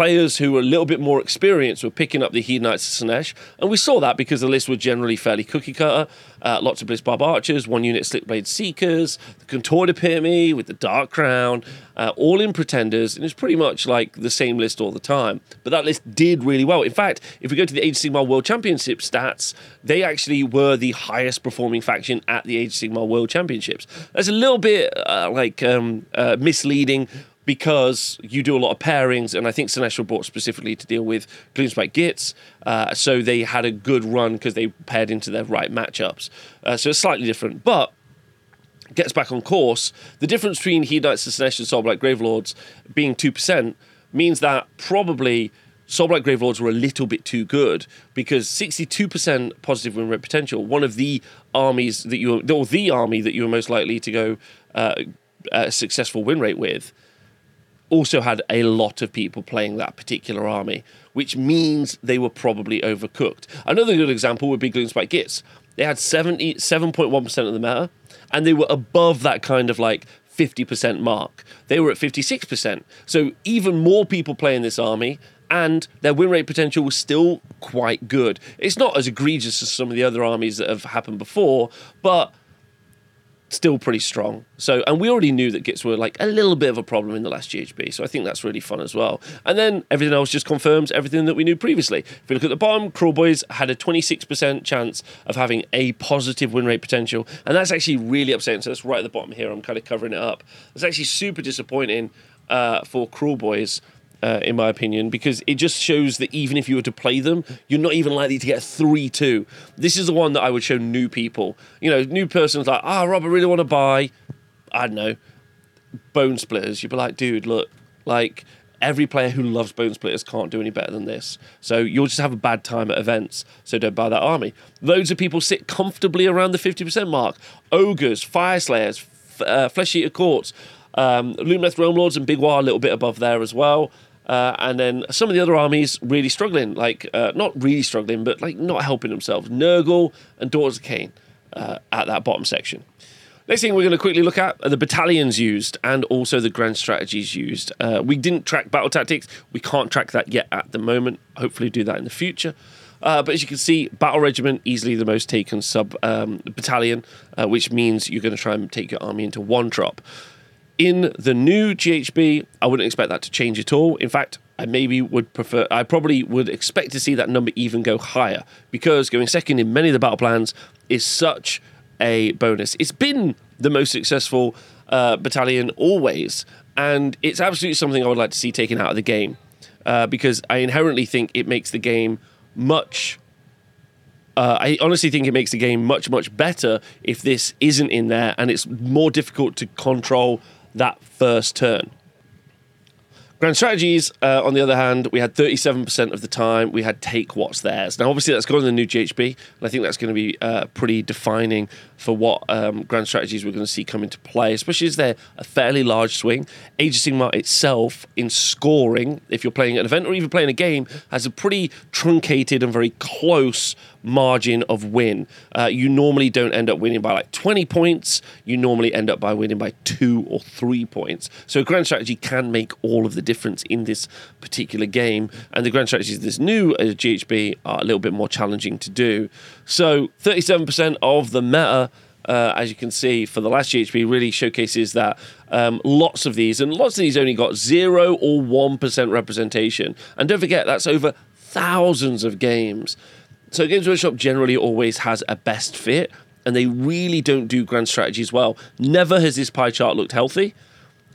players 0.00 0.38
who 0.38 0.52
were 0.52 0.60
a 0.60 0.62
little 0.62 0.86
bit 0.86 0.98
more 0.98 1.20
experienced 1.20 1.84
were 1.84 1.90
picking 1.90 2.22
up 2.22 2.32
the 2.32 2.42
Hedonites 2.42 3.02
of 3.02 3.06
Slaanesh, 3.06 3.34
and 3.58 3.68
we 3.68 3.76
saw 3.76 4.00
that 4.00 4.16
because 4.16 4.40
the 4.40 4.48
list 4.48 4.66
were 4.66 4.74
generally 4.74 5.14
fairly 5.14 5.44
cookie 5.44 5.74
cutter. 5.74 6.10
Uh, 6.40 6.58
lots 6.62 6.80
of 6.80 6.88
Blissbarb 6.88 7.20
Archers, 7.20 7.68
one 7.68 7.84
unit 7.84 8.04
Slickblade 8.04 8.46
Seekers, 8.46 9.18
the 9.40 9.44
Contorted 9.44 9.98
Epitome 9.98 10.54
with 10.54 10.68
the 10.68 10.72
Dark 10.72 11.10
Crown, 11.10 11.62
uh, 11.98 12.12
all 12.16 12.40
in 12.40 12.54
Pretenders, 12.54 13.14
and 13.14 13.26
it's 13.26 13.34
pretty 13.34 13.56
much 13.56 13.86
like 13.86 14.16
the 14.16 14.30
same 14.30 14.56
list 14.56 14.80
all 14.80 14.90
the 14.90 15.00
time. 15.00 15.42
But 15.64 15.70
that 15.72 15.84
list 15.84 16.00
did 16.14 16.44
really 16.44 16.64
well. 16.64 16.80
In 16.80 16.92
fact, 16.92 17.20
if 17.42 17.50
we 17.50 17.56
go 17.58 17.66
to 17.66 17.74
the 17.74 17.82
Age 17.82 17.96
Sigmar 17.96 18.26
World 18.26 18.46
Championship 18.46 19.00
stats, 19.00 19.52
they 19.84 20.02
actually 20.02 20.42
were 20.42 20.78
the 20.78 20.92
highest 20.92 21.42
performing 21.42 21.82
faction 21.82 22.22
at 22.26 22.44
the 22.44 22.56
Age 22.56 22.72
Sigmar 22.72 23.06
World 23.06 23.28
Championships. 23.28 23.86
That's 24.14 24.28
a 24.28 24.32
little 24.32 24.56
bit 24.56 24.94
uh, 24.96 25.30
like 25.30 25.62
um, 25.62 26.06
uh, 26.14 26.38
misleading 26.40 27.06
because 27.44 28.18
you 28.22 28.42
do 28.42 28.56
a 28.56 28.60
lot 28.60 28.70
of 28.70 28.78
pairings, 28.78 29.34
and 29.34 29.46
I 29.46 29.52
think 29.52 29.70
were 29.98 30.04
bought 30.04 30.24
specifically 30.24 30.76
to 30.76 30.86
deal 30.86 31.02
with 31.02 31.26
Gloomspite 31.54 31.92
Gitz, 31.92 32.34
uh, 32.66 32.94
so 32.94 33.22
they 33.22 33.42
had 33.42 33.64
a 33.64 33.70
good 33.70 34.04
run 34.04 34.34
because 34.34 34.54
they 34.54 34.68
paired 34.68 35.10
into 35.10 35.30
their 35.30 35.44
right 35.44 35.72
matchups. 35.72 36.30
Uh, 36.62 36.76
so 36.76 36.90
it's 36.90 36.98
slightly 36.98 37.26
different, 37.26 37.64
but 37.64 37.92
gets 38.94 39.12
back 39.12 39.32
on 39.32 39.40
course. 39.40 39.92
The 40.18 40.26
difference 40.26 40.58
between 40.58 40.84
Hedonites 40.84 41.26
and 41.26 41.52
Slaanesh 41.52 41.58
and 41.58 41.68
Soulblight 41.68 41.98
Gravelords 41.98 42.54
being 42.92 43.14
2% 43.14 43.74
means 44.12 44.40
that 44.40 44.66
probably 44.76 45.52
Soulblight 45.86 46.22
Gravelords 46.22 46.60
were 46.60 46.68
a 46.68 46.72
little 46.72 47.06
bit 47.06 47.24
too 47.24 47.44
good 47.44 47.86
because 48.14 48.46
62% 48.48 49.52
positive 49.62 49.96
win 49.96 50.08
rate 50.08 50.22
potential, 50.22 50.64
one 50.64 50.84
of 50.84 50.94
the 50.94 51.22
armies 51.54 52.04
that 52.04 52.18
you 52.18 52.40
or 52.40 52.64
the 52.64 52.90
army 52.90 53.20
that 53.20 53.34
you 53.34 53.42
were 53.42 53.48
most 53.48 53.70
likely 53.70 53.98
to 54.00 54.12
go 54.12 54.36
uh, 54.74 54.94
a 55.50 55.72
successful 55.72 56.22
win 56.22 56.38
rate 56.38 56.58
with, 56.58 56.92
also 57.90 58.20
had 58.20 58.40
a 58.48 58.62
lot 58.62 59.02
of 59.02 59.12
people 59.12 59.42
playing 59.42 59.76
that 59.76 59.96
particular 59.96 60.48
army, 60.48 60.82
which 61.12 61.36
means 61.36 61.98
they 62.02 62.18
were 62.18 62.30
probably 62.30 62.80
overcooked. 62.80 63.46
Another 63.66 63.96
good 63.96 64.10
example 64.10 64.48
would 64.48 64.60
be 64.60 64.70
Gloomspite 64.70 65.08
Gitz. 65.08 65.42
They 65.76 65.84
had 65.84 65.96
77.1% 65.96 67.46
of 67.46 67.52
the 67.52 67.58
meta, 67.58 67.90
and 68.32 68.46
they 68.46 68.54
were 68.54 68.66
above 68.70 69.22
that 69.22 69.42
kind 69.42 69.70
of 69.70 69.78
like 69.78 70.06
50% 70.34 71.00
mark. 71.00 71.44
They 71.68 71.80
were 71.80 71.90
at 71.90 71.96
56%. 71.96 72.82
So 73.06 73.32
even 73.44 73.78
more 73.78 74.06
people 74.06 74.34
playing 74.34 74.62
this 74.62 74.78
army, 74.78 75.18
and 75.50 75.88
their 76.00 76.14
win 76.14 76.30
rate 76.30 76.46
potential 76.46 76.84
was 76.84 76.94
still 76.94 77.42
quite 77.58 78.06
good. 78.06 78.38
It's 78.58 78.78
not 78.78 78.96
as 78.96 79.08
egregious 79.08 79.62
as 79.62 79.70
some 79.70 79.90
of 79.90 79.96
the 79.96 80.04
other 80.04 80.22
armies 80.22 80.58
that 80.58 80.68
have 80.68 80.84
happened 80.84 81.18
before, 81.18 81.70
but 82.02 82.32
still 83.50 83.78
pretty 83.78 83.98
strong. 83.98 84.44
So, 84.56 84.82
and 84.86 85.00
we 85.00 85.10
already 85.10 85.32
knew 85.32 85.50
that 85.50 85.64
Gitz 85.64 85.84
were 85.84 85.96
like 85.96 86.16
a 86.20 86.26
little 86.26 86.56
bit 86.56 86.70
of 86.70 86.78
a 86.78 86.82
problem 86.82 87.16
in 87.16 87.22
the 87.22 87.28
last 87.28 87.50
GHB. 87.50 87.92
So 87.92 88.04
I 88.04 88.06
think 88.06 88.24
that's 88.24 88.44
really 88.44 88.60
fun 88.60 88.80
as 88.80 88.94
well. 88.94 89.20
And 89.44 89.58
then 89.58 89.84
everything 89.90 90.14
else 90.14 90.30
just 90.30 90.46
confirms 90.46 90.90
everything 90.92 91.24
that 91.26 91.34
we 91.34 91.44
knew 91.44 91.56
previously. 91.56 92.00
If 92.00 92.22
you 92.28 92.34
look 92.34 92.44
at 92.44 92.50
the 92.50 92.56
bottom, 92.56 92.90
Kruleboyz 92.90 93.42
had 93.50 93.68
a 93.68 93.74
26% 93.74 94.64
chance 94.64 95.02
of 95.26 95.36
having 95.36 95.64
a 95.72 95.92
positive 95.92 96.52
win 96.52 96.64
rate 96.64 96.80
potential. 96.80 97.26
And 97.44 97.56
that's 97.56 97.72
actually 97.72 97.96
really 97.96 98.32
upsetting. 98.32 98.62
So 98.62 98.70
that's 98.70 98.84
right 98.84 98.98
at 98.98 99.02
the 99.02 99.10
bottom 99.10 99.32
here. 99.32 99.50
I'm 99.50 99.62
kind 99.62 99.76
of 99.76 99.84
covering 99.84 100.12
it 100.12 100.20
up. 100.20 100.44
It's 100.74 100.84
actually 100.84 101.04
super 101.04 101.42
disappointing 101.42 102.10
uh, 102.48 102.84
for 102.84 103.08
Kruleboyz 103.08 103.80
uh, 104.22 104.40
in 104.42 104.56
my 104.56 104.68
opinion, 104.68 105.10
because 105.10 105.42
it 105.46 105.54
just 105.54 105.76
shows 105.76 106.18
that 106.18 106.32
even 106.34 106.56
if 106.56 106.68
you 106.68 106.76
were 106.76 106.82
to 106.82 106.92
play 106.92 107.20
them, 107.20 107.44
you're 107.68 107.80
not 107.80 107.94
even 107.94 108.12
likely 108.12 108.38
to 108.38 108.46
get 108.46 108.62
3 108.62 109.08
2. 109.08 109.46
This 109.76 109.96
is 109.96 110.06
the 110.06 110.12
one 110.12 110.32
that 110.34 110.42
I 110.42 110.50
would 110.50 110.62
show 110.62 110.76
new 110.76 111.08
people. 111.08 111.56
You 111.80 111.90
know, 111.90 112.02
new 112.02 112.26
person's 112.26 112.66
like, 112.66 112.80
ah, 112.84 113.02
oh, 113.02 113.06
Rob, 113.06 113.24
I 113.24 113.28
really 113.28 113.46
want 113.46 113.60
to 113.60 113.64
buy, 113.64 114.10
I 114.72 114.86
don't 114.86 114.96
know, 114.96 115.16
Bonesplitterz. 116.14 116.82
You'd 116.82 116.90
be 116.90 116.96
like, 116.96 117.16
dude, 117.16 117.46
look, 117.46 117.68
like, 118.04 118.44
every 118.82 119.06
player 119.06 119.30
who 119.30 119.42
loves 119.42 119.72
Bonesplitterz 119.72 120.24
can't 120.24 120.50
do 120.50 120.60
any 120.60 120.70
better 120.70 120.90
than 120.90 121.04
this. 121.04 121.38
So 121.60 121.78
you'll 121.78 122.06
just 122.06 122.20
have 122.20 122.32
a 122.32 122.36
bad 122.36 122.64
time 122.64 122.90
at 122.90 122.98
events. 122.98 123.44
So 123.64 123.78
don't 123.78 123.94
buy 123.94 124.08
that 124.08 124.20
army. 124.20 124.54
Loads 124.80 125.10
of 125.10 125.18
people 125.18 125.40
sit 125.40 125.66
comfortably 125.66 126.26
around 126.26 126.52
the 126.52 126.58
50% 126.58 127.08
mark. 127.08 127.36
Ogres, 127.72 128.24
Fyreslayers, 128.24 129.00
f- 129.00 129.42
uh, 129.42 129.68
Flesh 129.68 129.94
Eater 129.94 130.10
Courts, 130.10 130.52
um, 130.94 131.34
Lumineth 131.34 131.78
Realm 131.78 131.96
Lords, 131.96 132.16
and 132.16 132.26
Big 132.26 132.38
Waaagh 132.38 132.60
a 132.60 132.62
little 132.62 132.78
bit 132.78 132.92
above 132.92 133.18
there 133.18 133.42
as 133.42 133.54
well. 133.54 133.90
Uh, 134.30 134.54
and 134.60 134.78
then 134.78 135.04
some 135.10 135.28
of 135.28 135.34
the 135.34 135.40
other 135.40 135.56
armies 135.56 135.98
really 136.02 136.28
struggling, 136.28 136.72
like 136.74 137.04
uh, 137.12 137.32
not 137.34 137.50
really 137.60 137.82
struggling, 137.82 138.22
but 138.22 138.40
like 138.40 138.56
not 138.56 138.84
helping 138.84 139.10
themselves. 139.10 139.48
Nurgle 139.48 140.12
and 140.38 140.52
Daughters 140.52 140.76
of 140.76 140.84
Khaine 140.84 141.10
uh, 141.54 141.78
at 141.90 142.06
that 142.06 142.22
bottom 142.22 142.44
section. 142.44 142.84
Next 143.48 143.62
thing 143.62 143.74
we're 143.74 143.82
going 143.82 143.90
to 143.90 143.98
quickly 143.98 144.22
look 144.22 144.38
at 144.38 144.56
are 144.64 144.68
the 144.68 144.76
battalions 144.76 145.40
used 145.40 145.78
and 145.82 146.04
also 146.04 146.38
the 146.38 146.48
grand 146.48 146.76
strategies 146.76 147.34
used. 147.34 147.72
Uh, 147.80 148.02
we 148.04 148.16
didn't 148.16 148.46
track 148.46 148.70
battle 148.70 148.88
tactics. 148.88 149.26
We 149.52 149.58
can't 149.58 149.90
track 149.90 150.12
that 150.12 150.32
yet 150.32 150.46
at 150.52 150.70
the 150.70 150.78
moment. 150.78 151.18
Hopefully, 151.36 151.68
do 151.68 151.82
that 151.82 151.98
in 151.98 152.04
the 152.04 152.10
future. 152.10 152.54
Uh, 153.02 153.24
but 153.24 153.34
as 153.34 153.42
you 153.42 153.48
can 153.48 153.56
see, 153.56 153.88
Battle 153.88 154.20
Regiment 154.20 154.60
easily 154.64 154.94
the 154.94 155.04
most 155.04 155.28
taken 155.28 155.60
sub 155.60 155.96
um, 156.04 156.40
battalion, 156.44 157.04
uh, 157.36 157.48
which 157.48 157.72
means 157.72 158.08
you're 158.08 158.22
going 158.22 158.36
to 158.36 158.40
try 158.40 158.54
and 158.54 158.70
take 158.70 158.92
your 158.92 159.02
army 159.02 159.24
into 159.24 159.40
one 159.40 159.68
drop. 159.68 160.00
In 160.80 161.12
the 161.18 161.34
new 161.34 161.74
GHB, 161.74 162.46
I 162.62 162.66
wouldn't 162.66 162.86
expect 162.86 163.10
that 163.10 163.20
to 163.20 163.30
change 163.30 163.58
at 163.58 163.70
all. 163.70 163.96
In 163.96 164.08
fact, 164.08 164.38
I 164.58 164.64
maybe 164.64 165.02
would 165.02 165.30
prefer, 165.34 165.66
I 165.70 165.82
probably 165.82 166.22
would 166.22 166.48
expect 166.48 166.92
to 166.92 167.00
see 167.00 167.14
that 167.16 167.28
number 167.28 167.52
even 167.54 167.82
go 167.82 167.98
higher 167.98 168.44
because 168.70 169.10
going 169.10 169.26
second 169.26 169.58
in 169.58 169.74
many 169.74 169.90
of 169.90 169.92
the 169.92 169.98
battle 169.98 170.16
plans 170.16 170.54
is 170.88 171.04
such 171.04 171.60
a 172.00 172.32
bonus. 172.32 172.76
It's 172.78 172.92
been 172.92 173.34
the 173.58 173.68
most 173.68 173.92
successful 173.92 174.54
uh, 174.88 175.18
battalion 175.18 175.68
always, 175.76 176.46
and 176.78 177.14
it's 177.20 177.42
absolutely 177.42 177.74
something 177.74 178.02
I 178.02 178.06
would 178.06 178.16
like 178.16 178.30
to 178.30 178.38
see 178.38 178.50
taken 178.50 178.80
out 178.80 178.88
of 178.88 178.96
the 178.96 179.02
game 179.02 179.36
uh, 179.84 180.06
because 180.06 180.40
I 180.48 180.58
inherently 180.58 181.04
think 181.04 181.30
it 181.34 181.46
makes 181.46 181.72
the 181.72 181.78
game 181.78 182.18
much. 182.54 183.18
Uh, 184.34 184.56
I 184.58 184.78
honestly 184.80 185.10
think 185.10 185.26
it 185.26 185.32
makes 185.32 185.50
the 185.50 185.58
game 185.58 185.84
much, 185.84 186.08
much 186.08 186.34
better 186.34 186.80
if 187.02 187.20
this 187.20 187.52
isn't 187.60 187.90
in 187.90 188.08
there 188.08 188.34
and 188.38 188.50
it's 188.50 188.66
more 188.66 189.10
difficult 189.10 189.56
to 189.56 189.66
control 189.66 190.40
that 190.74 191.02
first 191.02 191.56
turn. 191.56 191.90
Grand 193.40 193.56
strategies, 193.56 194.12
uh, 194.20 194.44
on 194.44 194.52
the 194.52 194.60
other 194.60 194.76
hand, 194.76 195.08
we 195.12 195.18
had 195.18 195.34
37% 195.34 196.12
of 196.12 196.20
the 196.20 196.28
time 196.28 196.72
we 196.72 196.82
had 196.82 197.00
take 197.00 197.34
what's 197.34 197.62
theirs. 197.62 197.98
Now, 197.98 198.10
obviously, 198.10 198.34
that's 198.34 198.44
going 198.44 198.60
to 198.60 198.66
the 198.66 198.70
new 198.70 198.86
GHB, 198.86 199.28
and 199.28 199.66
I 199.66 199.68
think 199.70 199.82
that's 199.82 199.96
going 199.96 200.14
to 200.14 200.14
be 200.14 200.36
uh, 200.42 200.66
pretty 200.74 201.02
defining 201.02 201.66
for 201.96 202.14
what 202.14 202.42
um, 202.50 202.82
grand 202.82 203.08
strategies 203.08 203.42
we're 203.42 203.52
going 203.52 203.64
to 203.64 203.70
see 203.70 203.82
come 203.82 204.02
into 204.02 204.18
play, 204.18 204.52
especially 204.52 204.88
as 204.88 204.96
they're 204.96 205.16
a 205.38 205.44
fairly 205.44 205.82
large 205.82 206.18
swing. 206.18 206.46
Age 206.78 206.96
of 206.96 207.00
Sigmar 207.00 207.34
itself, 207.34 208.06
in 208.14 208.28
scoring, 208.28 209.22
if 209.30 209.42
you're 209.42 209.50
playing 209.50 209.78
an 209.78 209.86
event 209.86 210.06
or 210.06 210.12
even 210.12 210.28
playing 210.28 210.50
a 210.50 210.54
game, 210.54 210.86
has 211.10 211.24
a 211.24 211.30
pretty 211.30 211.70
truncated 211.92 212.62
and 212.62 212.70
very 212.70 212.90
close 212.98 213.74
margin 214.02 214.62
of 214.64 214.84
win. 214.84 215.26
Uh, 215.56 215.66
you 215.66 215.88
normally 215.88 216.30
don't 216.30 216.52
end 216.52 216.70
up 216.70 216.78
winning 216.78 217.00
by 217.00 217.12
like 217.12 217.30
20 217.32 217.64
points. 217.66 218.22
You 218.44 218.56
normally 218.56 218.92
end 218.94 219.10
up 219.10 219.20
by 219.20 219.32
winning 219.32 219.58
by 219.58 219.72
two 219.84 220.24
or 220.28 220.40
three 220.40 220.84
points. 220.84 221.30
So 221.46 221.62
grand 221.62 221.86
strategy 221.86 222.16
can 222.16 222.52
make 222.52 222.72
all 222.82 223.06
of 223.06 223.14
the 223.14 223.22
difference 223.22 223.62
in 223.64 223.84
this 223.84 224.08
particular 224.40 224.86
game. 224.86 225.30
And 225.52 225.64
the 225.64 225.70
grand 225.70 225.88
strategies 225.88 226.20
this 226.20 226.38
new 226.38 226.72
uh, 226.74 226.84
GHB 226.84 227.58
are 227.64 227.80
a 227.80 227.84
little 227.84 227.98
bit 227.98 228.12
more 228.12 228.28
challenging 228.28 228.78
to 228.78 228.90
do. 228.90 229.28
So 229.64 230.08
37% 230.22 230.96
of 231.02 231.30
the 231.30 231.42
meta. 231.42 231.90
Uh, 232.26 232.52
as 232.54 232.68
you 232.68 232.76
can 232.76 232.90
see, 232.90 233.24
for 233.24 233.40
the 233.40 233.48
last 233.48 233.70
GHB, 233.70 234.08
really 234.08 234.30
showcases 234.30 234.92
that 234.92 235.18
um, 235.48 235.80
lots 235.84 236.26
of 236.26 236.34
these, 236.34 236.60
and 236.60 236.72
lots 236.72 236.96
of 236.96 237.00
these 237.00 237.16
only 237.16 237.32
got 237.32 237.54
zero 237.54 238.14
or 238.20 238.42
one 238.42 238.76
percent 238.76 239.10
representation. 239.10 239.96
And 240.18 240.28
don't 240.28 240.38
forget, 240.38 240.66
that's 240.66 240.86
over 240.86 241.14
thousands 241.34 242.22
of 242.22 242.38
games. 242.38 242.96
So 243.50 243.66
Games 243.66 243.88
Workshop 243.88 244.14
generally 244.14 244.56
always 244.56 244.98
has 244.98 245.24
a 245.28 245.34
best 245.34 245.76
fit, 245.76 246.12
and 246.46 246.54
they 246.54 246.66
really 246.66 247.20
don't 247.20 247.48
do 247.48 247.64
grand 247.64 247.88
strategies 247.88 248.32
well. 248.32 248.56
Never 248.78 249.20
has 249.20 249.34
this 249.34 249.50
pie 249.50 249.70
chart 249.70 249.96
looked 249.96 250.12
healthy. 250.12 250.54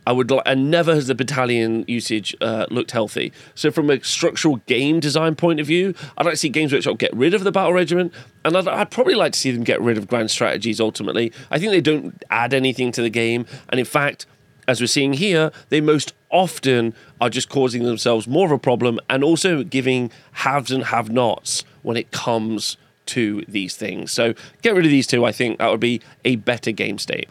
I 0.07 0.11
would, 0.11 0.31
and 0.45 0.69
never 0.69 0.93
has 0.93 1.07
the 1.07 1.15
battalion 1.15 1.85
usage 1.87 2.35
uh, 2.39 2.67
looked 2.69 2.91
healthy. 2.91 3.31
So, 3.55 3.71
from 3.71 3.89
a 3.89 4.03
structural 4.03 4.57
game 4.67 4.99
design 4.99 5.35
point 5.35 5.59
of 5.59 5.65
view, 5.65 5.95
I'd 6.17 6.25
like 6.25 6.33
to 6.33 6.37
see 6.37 6.49
Games 6.49 6.73
Workshop 6.73 6.99
get 6.99 7.15
rid 7.15 7.33
of 7.33 7.43
the 7.43 7.51
battle 7.51 7.73
regiment, 7.73 8.13
and 8.43 8.55
I'd, 8.55 8.67
I'd 8.67 8.91
probably 8.91 9.15
like 9.15 9.31
to 9.31 9.39
see 9.39 9.51
them 9.51 9.63
get 9.63 9.81
rid 9.81 9.97
of 9.97 10.07
grand 10.07 10.29
strategies. 10.29 10.79
Ultimately, 10.79 11.31
I 11.49 11.57
think 11.57 11.71
they 11.71 11.81
don't 11.81 12.21
add 12.29 12.53
anything 12.53 12.91
to 12.91 13.01
the 13.01 13.09
game, 13.09 13.45
and 13.69 13.79
in 13.79 13.85
fact, 13.85 14.27
as 14.67 14.81
we're 14.81 14.87
seeing 14.87 15.13
here, 15.13 15.51
they 15.69 15.81
most 15.81 16.13
often 16.29 16.93
are 17.21 17.29
just 17.29 17.49
causing 17.49 17.83
themselves 17.83 18.27
more 18.27 18.45
of 18.45 18.51
a 18.51 18.59
problem, 18.59 18.99
and 19.09 19.23
also 19.23 19.63
giving 19.63 20.11
haves 20.33 20.69
and 20.69 20.83
have-nots 20.85 21.63
when 21.85 21.97
it 21.97 22.11
comes 22.11 22.77
to 23.07 23.43
these 23.47 23.75
things. 23.75 24.11
So, 24.11 24.33
get 24.61 24.73
rid 24.75 24.85
of 24.85 24.91
these 24.91 25.07
two. 25.07 25.25
I 25.25 25.31
think 25.31 25.59
that 25.59 25.69
would 25.69 25.79
be 25.79 26.01
a 26.23 26.37
better 26.37 26.71
game 26.71 26.97
state. 26.97 27.29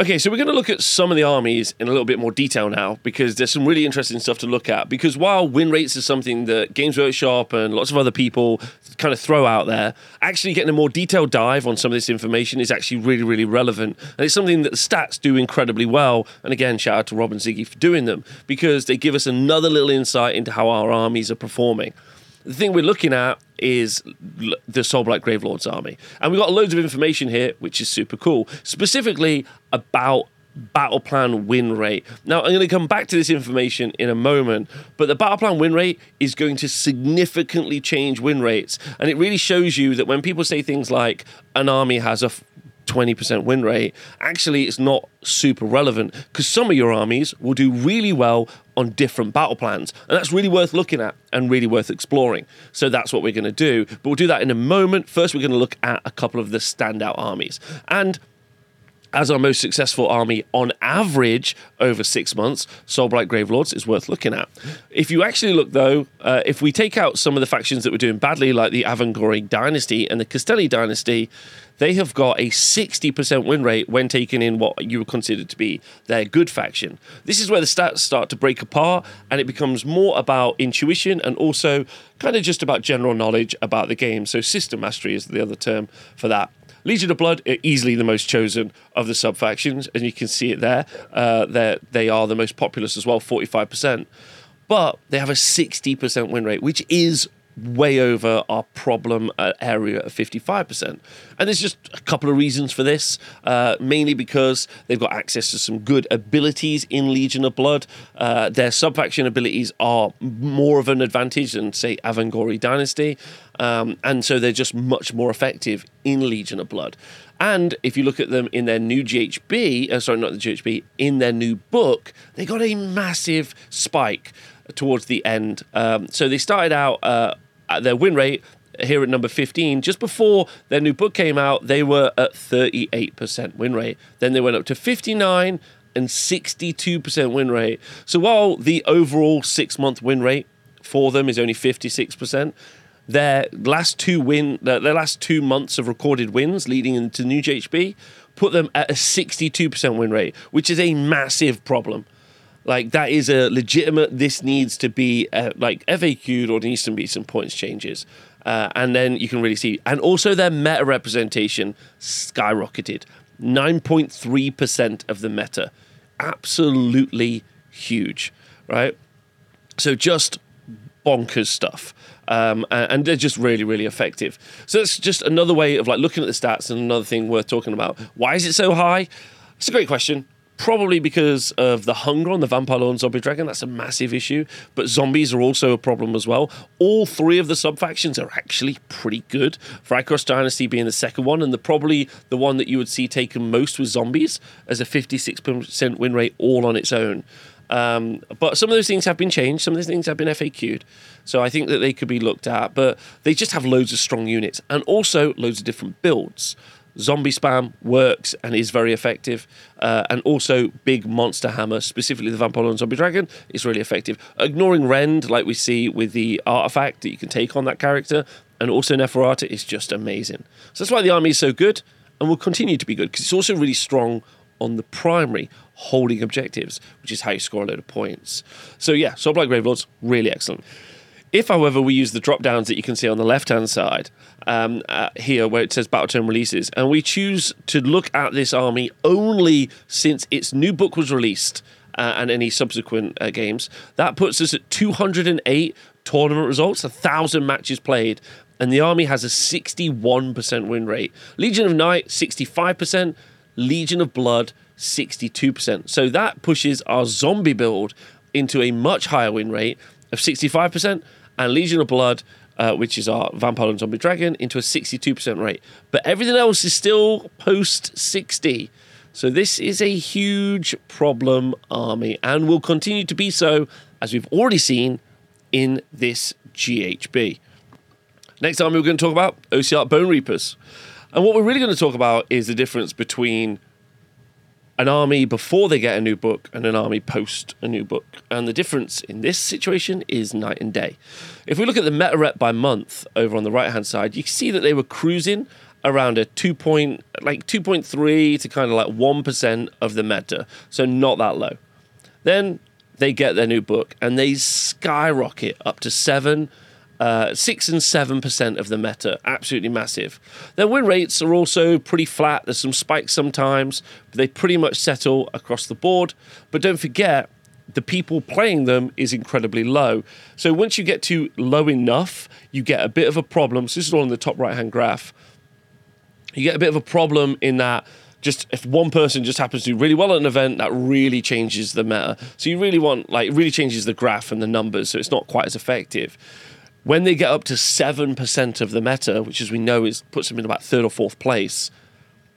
Okay, 0.00 0.16
so 0.16 0.30
we're 0.30 0.36
going 0.36 0.46
to 0.46 0.52
look 0.52 0.70
at 0.70 0.80
some 0.80 1.10
of 1.10 1.16
the 1.16 1.24
armies 1.24 1.74
in 1.80 1.88
a 1.88 1.90
little 1.90 2.04
bit 2.04 2.20
more 2.20 2.30
detail 2.30 2.70
now 2.70 3.00
because 3.02 3.34
there's 3.34 3.50
some 3.50 3.66
really 3.66 3.84
interesting 3.84 4.20
stuff 4.20 4.38
to 4.38 4.46
look 4.46 4.68
at. 4.68 4.88
Because 4.88 5.16
while 5.16 5.48
win 5.48 5.72
rates 5.72 5.96
is 5.96 6.06
something 6.06 6.44
that 6.44 6.72
Games 6.72 6.96
Workshop 6.96 7.52
and 7.52 7.74
lots 7.74 7.90
of 7.90 7.96
other 7.96 8.12
people 8.12 8.60
kind 8.98 9.12
of 9.12 9.18
throw 9.18 9.44
out 9.44 9.66
there, 9.66 9.94
actually 10.22 10.54
getting 10.54 10.68
a 10.68 10.72
more 10.72 10.88
detailed 10.88 11.32
dive 11.32 11.66
on 11.66 11.76
some 11.76 11.90
of 11.90 11.96
this 11.96 12.08
information 12.08 12.60
is 12.60 12.70
actually 12.70 12.98
really, 12.98 13.24
really 13.24 13.44
relevant. 13.44 13.98
And 14.16 14.24
it's 14.24 14.34
something 14.34 14.62
that 14.62 14.70
the 14.70 14.76
stats 14.76 15.20
do 15.20 15.34
incredibly 15.34 15.84
well. 15.84 16.28
And 16.44 16.52
again, 16.52 16.78
shout 16.78 16.96
out 16.96 17.06
to 17.08 17.16
Rob 17.16 17.32
and 17.32 17.40
Ziggy 17.40 17.66
for 17.66 17.76
doing 17.78 18.04
them 18.04 18.22
because 18.46 18.84
they 18.84 18.96
give 18.96 19.16
us 19.16 19.26
another 19.26 19.68
little 19.68 19.90
insight 19.90 20.36
into 20.36 20.52
how 20.52 20.68
our 20.68 20.92
armies 20.92 21.28
are 21.28 21.34
performing. 21.34 21.92
The 22.48 22.54
thing 22.54 22.72
we're 22.72 22.82
looking 22.82 23.12
at 23.12 23.38
is 23.58 24.02
the 24.02 24.80
Soulblight 24.80 25.20
Gravelord's 25.20 25.66
army. 25.66 25.98
And 26.22 26.32
we've 26.32 26.40
got 26.40 26.50
loads 26.50 26.72
of 26.72 26.78
information 26.78 27.28
here, 27.28 27.52
which 27.58 27.78
is 27.78 27.90
super 27.90 28.16
cool, 28.16 28.48
specifically 28.62 29.44
about 29.70 30.28
battle 30.56 30.98
plan 30.98 31.46
win 31.46 31.76
rate. 31.76 32.06
Now, 32.24 32.40
I'm 32.40 32.48
going 32.48 32.60
to 32.60 32.66
come 32.66 32.86
back 32.86 33.06
to 33.08 33.16
this 33.16 33.28
information 33.28 33.90
in 33.98 34.08
a 34.08 34.14
moment, 34.14 34.70
but 34.96 35.08
the 35.08 35.14
battle 35.14 35.36
plan 35.36 35.58
win 35.58 35.74
rate 35.74 36.00
is 36.20 36.34
going 36.34 36.56
to 36.56 36.70
significantly 36.70 37.82
change 37.82 38.18
win 38.18 38.40
rates. 38.40 38.78
And 38.98 39.10
it 39.10 39.18
really 39.18 39.36
shows 39.36 39.76
you 39.76 39.94
that 39.96 40.06
when 40.06 40.22
people 40.22 40.42
say 40.42 40.62
things 40.62 40.90
like 40.90 41.26
an 41.54 41.68
army 41.68 41.98
has 41.98 42.22
a 42.22 42.30
20% 42.86 43.44
win 43.44 43.62
rate, 43.62 43.94
actually 44.20 44.64
it's 44.64 44.78
not 44.78 45.06
super 45.22 45.66
relevant 45.66 46.14
because 46.32 46.48
some 46.48 46.70
of 46.70 46.76
your 46.76 46.92
armies 46.92 47.38
will 47.40 47.52
do 47.52 47.70
really 47.70 48.14
well 48.14 48.48
on 48.78 48.90
different 48.90 49.34
battle 49.34 49.56
plans. 49.56 49.92
And 50.08 50.16
that's 50.16 50.32
really 50.32 50.48
worth 50.48 50.72
looking 50.72 51.00
at 51.00 51.16
and 51.32 51.50
really 51.50 51.66
worth 51.66 51.90
exploring. 51.90 52.46
So 52.70 52.88
that's 52.88 53.12
what 53.12 53.22
we're 53.22 53.32
going 53.32 53.42
to 53.44 53.52
do. 53.52 53.84
But 53.84 54.04
we'll 54.04 54.14
do 54.14 54.28
that 54.28 54.40
in 54.40 54.52
a 54.52 54.54
moment. 54.54 55.08
First, 55.08 55.34
we're 55.34 55.40
going 55.40 55.50
to 55.50 55.58
look 55.58 55.76
at 55.82 56.00
a 56.04 56.12
couple 56.12 56.40
of 56.40 56.50
the 56.50 56.58
standout 56.58 57.16
armies. 57.18 57.58
And 57.88 58.20
as 59.12 59.30
our 59.30 59.38
most 59.38 59.60
successful 59.60 60.06
army 60.08 60.44
on 60.52 60.72
average 60.82 61.56
over 61.80 62.04
six 62.04 62.34
months, 62.34 62.66
Soulblight 62.86 63.26
Gravelords 63.26 63.74
is 63.74 63.86
worth 63.86 64.08
looking 64.08 64.34
at. 64.34 64.48
If 64.90 65.10
you 65.10 65.22
actually 65.22 65.54
look, 65.54 65.72
though, 65.72 66.06
uh, 66.20 66.42
if 66.44 66.60
we 66.60 66.72
take 66.72 66.96
out 66.96 67.18
some 67.18 67.36
of 67.36 67.40
the 67.40 67.46
factions 67.46 67.84
that 67.84 67.90
were 67.90 67.98
doing 67.98 68.18
badly, 68.18 68.52
like 68.52 68.72
the 68.72 68.84
Avengorii 68.84 69.48
Dynasty 69.48 70.08
and 70.10 70.20
the 70.20 70.26
Kastelai 70.26 70.68
Dynasty, 70.68 71.30
they 71.78 71.94
have 71.94 72.12
got 72.12 72.38
a 72.38 72.50
60% 72.50 73.44
win 73.44 73.62
rate 73.62 73.88
when 73.88 74.08
taking 74.08 74.42
in 74.42 74.58
what 74.58 74.90
you 74.90 74.98
would 74.98 75.08
consider 75.08 75.44
to 75.44 75.56
be 75.56 75.80
their 76.06 76.24
good 76.24 76.50
faction. 76.50 76.98
This 77.24 77.40
is 77.40 77.50
where 77.50 77.60
the 77.60 77.66
stats 77.66 77.98
start 77.98 78.28
to 78.30 78.36
break 78.36 78.60
apart 78.60 79.06
and 79.30 79.40
it 79.40 79.46
becomes 79.46 79.84
more 79.84 80.18
about 80.18 80.56
intuition 80.58 81.20
and 81.22 81.36
also 81.36 81.86
kind 82.18 82.36
of 82.36 82.42
just 82.42 82.62
about 82.62 82.82
general 82.82 83.14
knowledge 83.14 83.54
about 83.62 83.88
the 83.88 83.94
game. 83.94 84.26
So, 84.26 84.40
system 84.40 84.80
mastery 84.80 85.14
is 85.14 85.26
the 85.26 85.40
other 85.40 85.54
term 85.54 85.88
for 86.16 86.28
that. 86.28 86.50
Legion 86.88 87.10
of 87.10 87.18
Blood 87.18 87.42
are 87.46 87.56
easily 87.62 87.94
the 87.94 88.02
most 88.02 88.28
chosen 88.30 88.72
of 88.96 89.06
the 89.06 89.14
sub 89.14 89.36
factions, 89.36 89.88
and 89.94 90.02
you 90.02 90.10
can 90.12 90.26
see 90.26 90.52
it 90.52 90.60
there. 90.60 90.86
Uh, 91.12 91.44
they're- 91.44 91.78
they 91.92 92.08
are 92.08 92.26
the 92.26 92.34
most 92.34 92.56
populous 92.56 92.96
as 92.96 93.04
well, 93.04 93.20
45%. 93.20 94.06
But 94.68 94.98
they 95.10 95.18
have 95.18 95.28
a 95.28 95.36
60% 95.36 96.30
win 96.30 96.44
rate, 96.44 96.62
which 96.62 96.82
is 96.88 97.28
way 97.64 98.00
over 98.00 98.44
our 98.48 98.62
problem 98.74 99.30
uh, 99.38 99.52
area 99.60 100.00
of 100.00 100.12
55%. 100.12 101.00
And 101.38 101.48
there's 101.48 101.60
just 101.60 101.76
a 101.94 102.00
couple 102.00 102.30
of 102.30 102.36
reasons 102.36 102.72
for 102.72 102.82
this, 102.82 103.18
uh, 103.44 103.76
mainly 103.80 104.14
because 104.14 104.68
they've 104.86 104.98
got 104.98 105.12
access 105.12 105.50
to 105.52 105.58
some 105.58 105.80
good 105.80 106.06
abilities 106.10 106.86
in 106.90 107.12
Legion 107.12 107.44
of 107.44 107.54
Blood. 107.54 107.86
Uh, 108.16 108.48
their 108.50 108.70
sub-faction 108.70 109.26
abilities 109.26 109.72
are 109.80 110.12
more 110.20 110.78
of 110.78 110.88
an 110.88 111.00
advantage 111.00 111.52
than, 111.52 111.72
say, 111.72 111.96
Avengorii 112.04 112.58
Dynasty. 112.58 113.18
Um, 113.60 113.98
and 114.04 114.24
so 114.24 114.38
they're 114.38 114.52
just 114.52 114.74
much 114.74 115.12
more 115.12 115.30
effective 115.30 115.84
in 116.04 116.28
Legion 116.28 116.60
of 116.60 116.68
Blood. 116.68 116.96
And 117.40 117.74
if 117.82 117.96
you 117.96 118.02
look 118.02 118.18
at 118.18 118.30
them 118.30 118.48
in 118.52 118.64
their 118.64 118.78
new 118.78 119.04
GHB, 119.04 119.92
uh, 119.92 120.00
sorry, 120.00 120.18
not 120.18 120.32
the 120.32 120.38
GHB, 120.38 120.84
in 120.98 121.18
their 121.18 121.32
new 121.32 121.56
book, 121.56 122.12
they 122.34 122.44
got 122.44 122.62
a 122.62 122.74
massive 122.74 123.54
spike 123.70 124.32
towards 124.74 125.06
the 125.06 125.24
end. 125.24 125.62
Um, 125.72 126.08
so 126.08 126.28
they 126.28 126.38
started 126.38 126.72
out 126.72 126.98
uh, 127.02 127.34
their 127.80 127.96
win 127.96 128.14
rate 128.14 128.42
here 128.80 129.02
at 129.02 129.08
number 129.08 129.28
15. 129.28 129.82
Just 129.82 129.98
before 129.98 130.46
their 130.68 130.80
new 130.80 130.92
book 130.92 131.14
came 131.14 131.38
out, 131.38 131.66
they 131.66 131.82
were 131.82 132.12
at 132.16 132.34
38% 132.34 133.56
win 133.56 133.74
rate. 133.74 133.98
Then 134.18 134.32
they 134.32 134.40
went 134.40 134.56
up 134.56 134.64
to 134.66 134.74
59 134.74 135.60
and 135.94 136.08
62% 136.08 137.32
win 137.32 137.50
rate. 137.50 137.80
So 138.04 138.18
while 138.20 138.56
the 138.56 138.84
overall 138.86 139.42
six 139.42 139.78
month 139.78 140.02
win 140.02 140.22
rate 140.22 140.46
for 140.82 141.10
them 141.10 141.28
is 141.28 141.38
only 141.38 141.54
56%, 141.54 142.52
their 143.08 143.46
last 143.52 143.98
two 143.98 144.20
win 144.20 144.58
their 144.60 144.80
last 144.80 145.20
two 145.20 145.40
months 145.40 145.78
of 145.78 145.88
recorded 145.88 146.30
wins 146.30 146.68
leading 146.68 146.94
into 146.94 147.24
new 147.24 147.42
GHB 147.42 147.94
put 148.36 148.52
them 148.52 148.70
at 148.74 148.88
a 148.90 148.94
62% 148.94 149.96
win 149.96 150.10
rate, 150.10 150.36
which 150.52 150.70
is 150.70 150.78
a 150.78 150.94
massive 150.94 151.64
problem. 151.64 152.06
Like 152.68 152.90
that 152.90 153.08
is 153.08 153.30
a 153.30 153.48
legitimate. 153.48 154.18
This 154.18 154.42
needs 154.42 154.76
to 154.78 154.90
be 154.90 155.26
uh, 155.32 155.52
like 155.56 155.86
FAQ'd 155.86 156.50
or 156.50 156.60
needs 156.60 156.82
to 156.82 156.90
be 156.90 157.06
some 157.06 157.24
points 157.24 157.54
changes, 157.54 158.04
uh, 158.44 158.68
and 158.74 158.94
then 158.94 159.16
you 159.16 159.26
can 159.26 159.40
really 159.40 159.56
see. 159.56 159.80
And 159.86 159.98
also 160.00 160.34
their 160.34 160.50
meta 160.50 160.84
representation 160.84 161.74
skyrocketed, 161.98 163.04
nine 163.38 163.80
point 163.80 164.12
three 164.12 164.50
percent 164.50 165.04
of 165.08 165.20
the 165.22 165.30
meta, 165.30 165.72
absolutely 166.20 167.42
huge, 167.70 168.34
right? 168.68 168.94
So 169.78 169.94
just 169.94 170.38
bonkers 171.06 171.46
stuff. 171.46 171.94
Um, 172.28 172.66
and 172.70 173.06
they're 173.06 173.16
just 173.16 173.38
really, 173.38 173.64
really 173.64 173.86
effective. 173.86 174.38
So 174.66 174.76
that's 174.78 174.98
just 174.98 175.22
another 175.22 175.54
way 175.54 175.76
of 175.76 175.88
like 175.88 176.00
looking 176.00 176.22
at 176.22 176.26
the 176.26 176.32
stats 176.32 176.70
and 176.70 176.78
another 176.78 177.06
thing 177.06 177.28
worth 177.28 177.46
talking 177.46 177.72
about. 177.72 177.98
Why 178.16 178.34
is 178.34 178.44
it 178.44 178.52
so 178.52 178.74
high? 178.74 179.08
It's 179.56 179.68
a 179.68 179.72
great 179.72 179.88
question. 179.88 180.26
Probably 180.58 180.98
because 180.98 181.52
of 181.52 181.84
the 181.84 181.94
hunger 181.94 182.30
on 182.30 182.40
the 182.40 182.46
Vampire 182.46 182.78
Lord 182.78 182.90
and 182.90 183.00
Zombie 183.00 183.20
Dragon. 183.20 183.46
That's 183.46 183.62
a 183.62 183.66
massive 183.66 184.12
issue. 184.12 184.44
But 184.74 184.88
zombies 184.88 185.32
are 185.32 185.40
also 185.40 185.72
a 185.72 185.78
problem 185.78 186.14
as 186.14 186.26
well. 186.26 186.50
All 186.78 187.06
three 187.06 187.38
of 187.38 187.46
the 187.46 187.56
sub 187.56 187.78
factions 187.78 188.18
are 188.18 188.30
actually 188.34 188.76
pretty 188.88 189.22
good. 189.28 189.56
Vyrkos 189.88 190.24
Dynasty 190.24 190.66
being 190.66 190.84
the 190.84 190.92
second 190.92 191.24
one, 191.24 191.42
and 191.42 191.52
the 191.52 191.58
probably 191.58 192.08
the 192.28 192.36
one 192.36 192.56
that 192.58 192.68
you 192.68 192.76
would 192.76 192.88
see 192.88 193.08
taken 193.08 193.50
most 193.50 193.78
with 193.78 193.88
zombies 193.88 194.40
as 194.66 194.80
a 194.80 194.84
56% 194.84 195.98
win 195.98 196.12
rate 196.12 196.34
all 196.38 196.66
on 196.66 196.76
its 196.76 196.92
own. 196.92 197.24
Um, 197.70 198.22
but 198.38 198.56
some 198.56 198.70
of 198.70 198.76
those 198.76 198.86
things 198.86 199.04
have 199.04 199.16
been 199.16 199.30
changed. 199.30 199.62
Some 199.62 199.72
of 199.72 199.76
those 199.76 199.86
things 199.86 200.06
have 200.06 200.16
been 200.16 200.28
FAQ'd. 200.28 200.84
So 201.24 201.42
I 201.42 201.50
think 201.50 201.68
that 201.68 201.78
they 201.78 201.92
could 201.92 202.08
be 202.08 202.18
looked 202.18 202.46
at. 202.46 202.74
But 202.74 202.98
they 203.22 203.34
just 203.34 203.52
have 203.52 203.64
loads 203.64 203.92
of 203.92 203.98
strong 203.98 204.26
units 204.26 204.60
and 204.70 204.82
also 204.84 205.34
loads 205.34 205.58
of 205.58 205.64
different 205.64 206.00
builds. 206.02 206.56
Zombie 207.00 207.30
spam 207.30 207.72
works 207.82 208.34
and 208.42 208.54
is 208.54 208.70
very 208.70 208.92
effective. 208.92 209.46
Uh, 209.78 210.04
and 210.10 210.20
also, 210.22 210.68
big 210.84 211.06
monster 211.06 211.50
hammer, 211.50 211.80
specifically 211.80 212.30
the 212.30 212.36
Vampire 212.36 212.64
and 212.64 212.78
Zombie 212.78 212.96
Dragon, 212.96 213.28
is 213.50 213.64
really 213.64 213.80
effective. 213.80 214.18
Ignoring 214.38 214.86
Rend, 214.86 215.30
like 215.30 215.46
we 215.46 215.54
see 215.54 215.88
with 215.88 216.12
the 216.12 216.40
artifact 216.46 217.02
that 217.02 217.10
you 217.10 217.16
can 217.16 217.28
take 217.28 217.56
on 217.56 217.64
that 217.64 217.78
character, 217.78 218.24
and 218.60 218.70
also 218.70 218.96
Neferata 218.96 219.46
is 219.46 219.64
just 219.64 219.92
amazing. 219.92 220.44
So 220.72 220.84
that's 220.84 220.90
why 220.90 221.02
the 221.02 221.10
army 221.10 221.30
is 221.30 221.38
so 221.38 221.52
good 221.52 221.82
and 222.20 222.28
will 222.28 222.36
continue 222.36 222.76
to 222.76 222.86
be 222.86 222.94
good 222.94 223.10
because 223.10 223.24
it's 223.24 223.32
also 223.32 223.54
really 223.54 223.74
strong 223.74 224.22
on 224.60 224.76
the 224.76 224.82
primary 224.82 225.48
holding 225.74 226.22
objectives, 226.22 226.80
which 227.02 227.12
is 227.12 227.20
how 227.20 227.30
you 227.30 227.38
score 227.38 227.62
a 227.62 227.66
load 227.66 227.78
of 227.78 227.86
points. 227.86 228.42
So 228.78 228.92
yeah, 228.92 229.12
Soulblight 229.12 229.48
Gravelords, 229.48 229.86
really 230.02 230.30
excellent. 230.30 230.64
If, 231.32 231.48
however, 231.48 231.80
we 231.80 231.94
use 231.94 232.12
the 232.12 232.20
drop 232.20 232.42
downs 232.42 232.68
that 232.68 232.76
you 232.76 232.82
can 232.82 232.96
see 232.96 233.08
on 233.08 233.18
the 233.18 233.24
left 233.24 233.48
hand 233.48 233.68
side 233.68 234.10
um, 234.46 234.82
uh, 234.88 235.10
here, 235.16 235.46
where 235.46 235.62
it 235.62 235.72
says 235.72 235.86
Battletome 235.86 236.26
releases, 236.26 236.70
and 236.70 236.88
we 236.88 237.02
choose 237.02 237.52
to 237.66 237.80
look 237.80 238.10
at 238.14 238.32
this 238.32 238.52
army 238.52 238.90
only 239.04 239.70
since 239.86 240.26
its 240.30 240.52
new 240.52 240.72
book 240.72 240.96
was 240.96 241.12
released 241.12 241.62
uh, 241.96 242.14
and 242.16 242.30
any 242.30 242.48
subsequent 242.48 243.18
uh, 243.20 243.30
games, 243.30 243.68
that 243.96 244.16
puts 244.16 244.40
us 244.40 244.54
at 244.54 244.68
208 244.70 245.76
tournament 246.04 246.46
results, 246.46 246.82
1,000 246.84 247.44
matches 247.44 247.80
played, 247.80 248.20
and 248.60 248.72
the 248.72 248.80
army 248.80 249.04
has 249.04 249.24
a 249.24 249.28
61% 249.28 250.66
win 250.66 250.86
rate. 250.86 251.12
Legion 251.36 251.66
of 251.66 251.74
Night, 251.74 252.08
65%, 252.08 253.14
Legion 253.56 254.00
of 254.00 254.14
Blood, 254.14 254.52
62%. 254.76 255.88
So 255.88 256.08
that 256.08 256.40
pushes 256.42 256.80
our 256.82 257.04
zombie 257.04 257.52
build 257.52 257.94
into 258.32 258.62
a 258.62 258.70
much 258.70 259.06
higher 259.06 259.32
win 259.32 259.50
rate 259.50 259.78
of 260.12 260.18
65%, 260.20 261.02
and 261.38 261.52
Legion 261.52 261.80
of 261.80 261.86
Blood, 261.86 262.22
uh, 262.58 262.74
which 262.74 262.98
is 262.98 263.08
our 263.08 263.30
Vampire 263.34 263.68
and 263.68 263.78
Zombie 263.78 263.98
Dragon, 263.98 264.36
into 264.38 264.58
a 264.58 264.60
62% 264.60 265.42
rate. 265.42 265.62
But 265.90 266.06
everything 266.06 266.36
else 266.36 266.64
is 266.64 266.74
still 266.74 267.30
post 267.38 267.96
60. 267.96 268.70
So 269.12 269.30
this 269.30 269.58
is 269.58 269.80
a 269.80 269.96
huge 269.96 270.76
problem 270.86 271.54
army 271.70 272.18
and 272.22 272.48
will 272.48 272.60
continue 272.60 273.04
to 273.04 273.14
be 273.14 273.30
so, 273.30 273.66
as 274.00 274.12
we've 274.12 274.26
already 274.28 274.58
seen 274.58 275.00
in 275.50 275.82
this 275.92 276.34
GHB. 276.54 277.38
Next 278.40 278.58
time 278.58 278.72
we're 278.72 278.82
going 278.82 278.96
to 278.96 279.04
talk 279.04 279.12
about 279.12 279.36
Ossiarch 279.50 279.88
Bonereapers. 279.88 280.56
And 281.12 281.24
what 281.24 281.34
we're 281.34 281.42
really 281.42 281.58
going 281.58 281.72
to 281.72 281.78
talk 281.78 281.94
about 281.94 282.26
is 282.30 282.46
the 282.46 282.54
difference 282.54 282.92
between 282.92 283.58
an 284.78 284.88
army 284.88 285.24
before 285.24 285.68
they 285.68 285.80
get 285.80 285.98
a 285.98 286.00
new 286.00 286.14
book 286.14 286.48
and 286.52 286.64
an 286.64 286.76
army 286.76 287.00
post 287.00 287.56
a 287.60 287.68
new 287.68 287.84
book. 287.84 288.04
And 288.30 288.46
the 288.46 288.52
difference 288.52 289.00
in 289.02 289.20
this 289.20 289.38
situation 289.38 290.04
is 290.06 290.32
night 290.32 290.58
and 290.60 290.72
day. 290.72 290.96
If 291.46 291.58
we 291.58 291.64
look 291.64 291.76
at 291.76 291.84
the 291.84 291.90
meta 291.90 292.16
rep 292.16 292.38
by 292.38 292.52
month 292.52 293.06
over 293.16 293.36
on 293.36 293.42
the 293.42 293.50
right 293.50 293.72
hand 293.72 293.86
side, 293.86 294.14
you 294.14 294.22
can 294.22 294.30
see 294.30 294.50
that 294.52 294.60
they 294.60 294.72
were 294.72 294.84
cruising 294.84 295.46
around 295.84 296.18
a 296.18 296.24
2 296.24 296.54
point 296.54 297.04
like 297.20 297.46
2.3 297.46 298.40
to 298.40 298.48
kind 298.48 298.70
of 298.70 298.76
like 298.76 298.88
1% 298.88 299.68
of 299.80 299.94
the 299.94 300.02
meta. 300.02 300.46
So 300.70 300.84
not 300.84 301.18
that 301.18 301.36
low. 301.36 301.56
Then 302.22 302.60
they 302.98 303.12
get 303.12 303.34
their 303.34 303.46
new 303.46 303.60
book 303.60 303.96
and 304.00 304.18
they 304.18 304.34
skyrocket 304.34 305.56
up 305.64 305.80
to 305.80 305.90
7 305.90 306.48
uh, 307.00 307.34
six 307.34 307.68
and 307.68 307.82
seven 307.82 308.20
percent 308.20 308.58
of 308.58 308.68
the 308.68 308.78
meta, 308.78 309.18
absolutely 309.24 309.68
massive. 309.68 310.18
Their 310.56 310.68
win 310.68 310.84
rates 310.84 311.22
are 311.22 311.32
also 311.32 311.78
pretty 311.78 312.04
flat. 312.04 312.44
There's 312.44 312.58
some 312.58 312.72
spikes 312.72 313.12
sometimes, 313.12 313.82
but 314.10 314.18
they 314.18 314.28
pretty 314.28 314.56
much 314.56 314.78
settle 314.78 315.30
across 315.32 315.66
the 315.66 315.74
board. 315.74 316.14
But 316.50 316.62
don't 316.62 316.78
forget, 316.78 317.30
the 317.72 317.82
people 317.82 318.20
playing 318.20 318.64
them 318.64 318.92
is 318.96 319.12
incredibly 319.12 319.62
low. 319.62 320.02
So 320.36 320.52
once 320.52 320.78
you 320.78 320.84
get 320.84 321.02
to 321.02 321.30
low 321.36 321.68
enough, 321.68 322.28
you 322.50 322.62
get 322.62 322.82
a 322.82 322.88
bit 322.88 323.06
of 323.06 323.16
a 323.16 323.22
problem. 323.22 323.68
So 323.68 323.80
this 323.80 323.88
is 323.88 323.94
all 323.94 324.02
in 324.02 324.08
the 324.08 324.16
top 324.16 324.38
right 324.38 324.54
hand 324.54 324.72
graph. 324.72 325.12
You 326.34 326.42
get 326.42 326.56
a 326.56 326.58
bit 326.58 326.68
of 326.68 326.76
a 326.76 326.80
problem 326.80 327.36
in 327.40 327.58
that 327.58 327.86
just 328.20 328.46
if 328.50 328.66
one 328.66 328.90
person 328.90 329.22
just 329.22 329.38
happens 329.38 329.62
to 329.64 329.70
do 329.70 329.76
really 329.76 329.94
well 329.94 330.12
at 330.12 330.18
an 330.18 330.26
event, 330.26 330.58
that 330.58 330.72
really 330.72 331.22
changes 331.22 331.72
the 331.74 331.84
meta. 331.84 332.16
So 332.36 332.50
you 332.50 332.58
really 332.58 332.78
want 332.78 333.10
like 333.10 333.28
it 333.28 333.32
really 333.32 333.50
changes 333.50 333.84
the 333.84 333.94
graph 333.94 334.32
and 334.32 334.42
the 334.42 334.46
numbers, 334.46 334.90
so 334.90 334.98
it's 334.98 335.10
not 335.10 335.26
quite 335.26 335.46
as 335.46 335.54
effective. 335.54 336.18
When 336.84 337.04
they 337.04 337.14
get 337.14 337.30
up 337.30 337.44
to 337.44 337.54
7% 337.54 338.60
of 338.60 338.70
the 338.70 338.80
meta, 338.80 339.22
which 339.22 339.40
as 339.40 339.50
we 339.50 339.58
know 339.58 339.84
is 339.84 340.02
puts 340.10 340.28
them 340.28 340.38
in 340.38 340.44
about 340.44 340.62
third 340.62 340.84
or 340.84 340.90
fourth 340.90 341.18
place, 341.18 341.70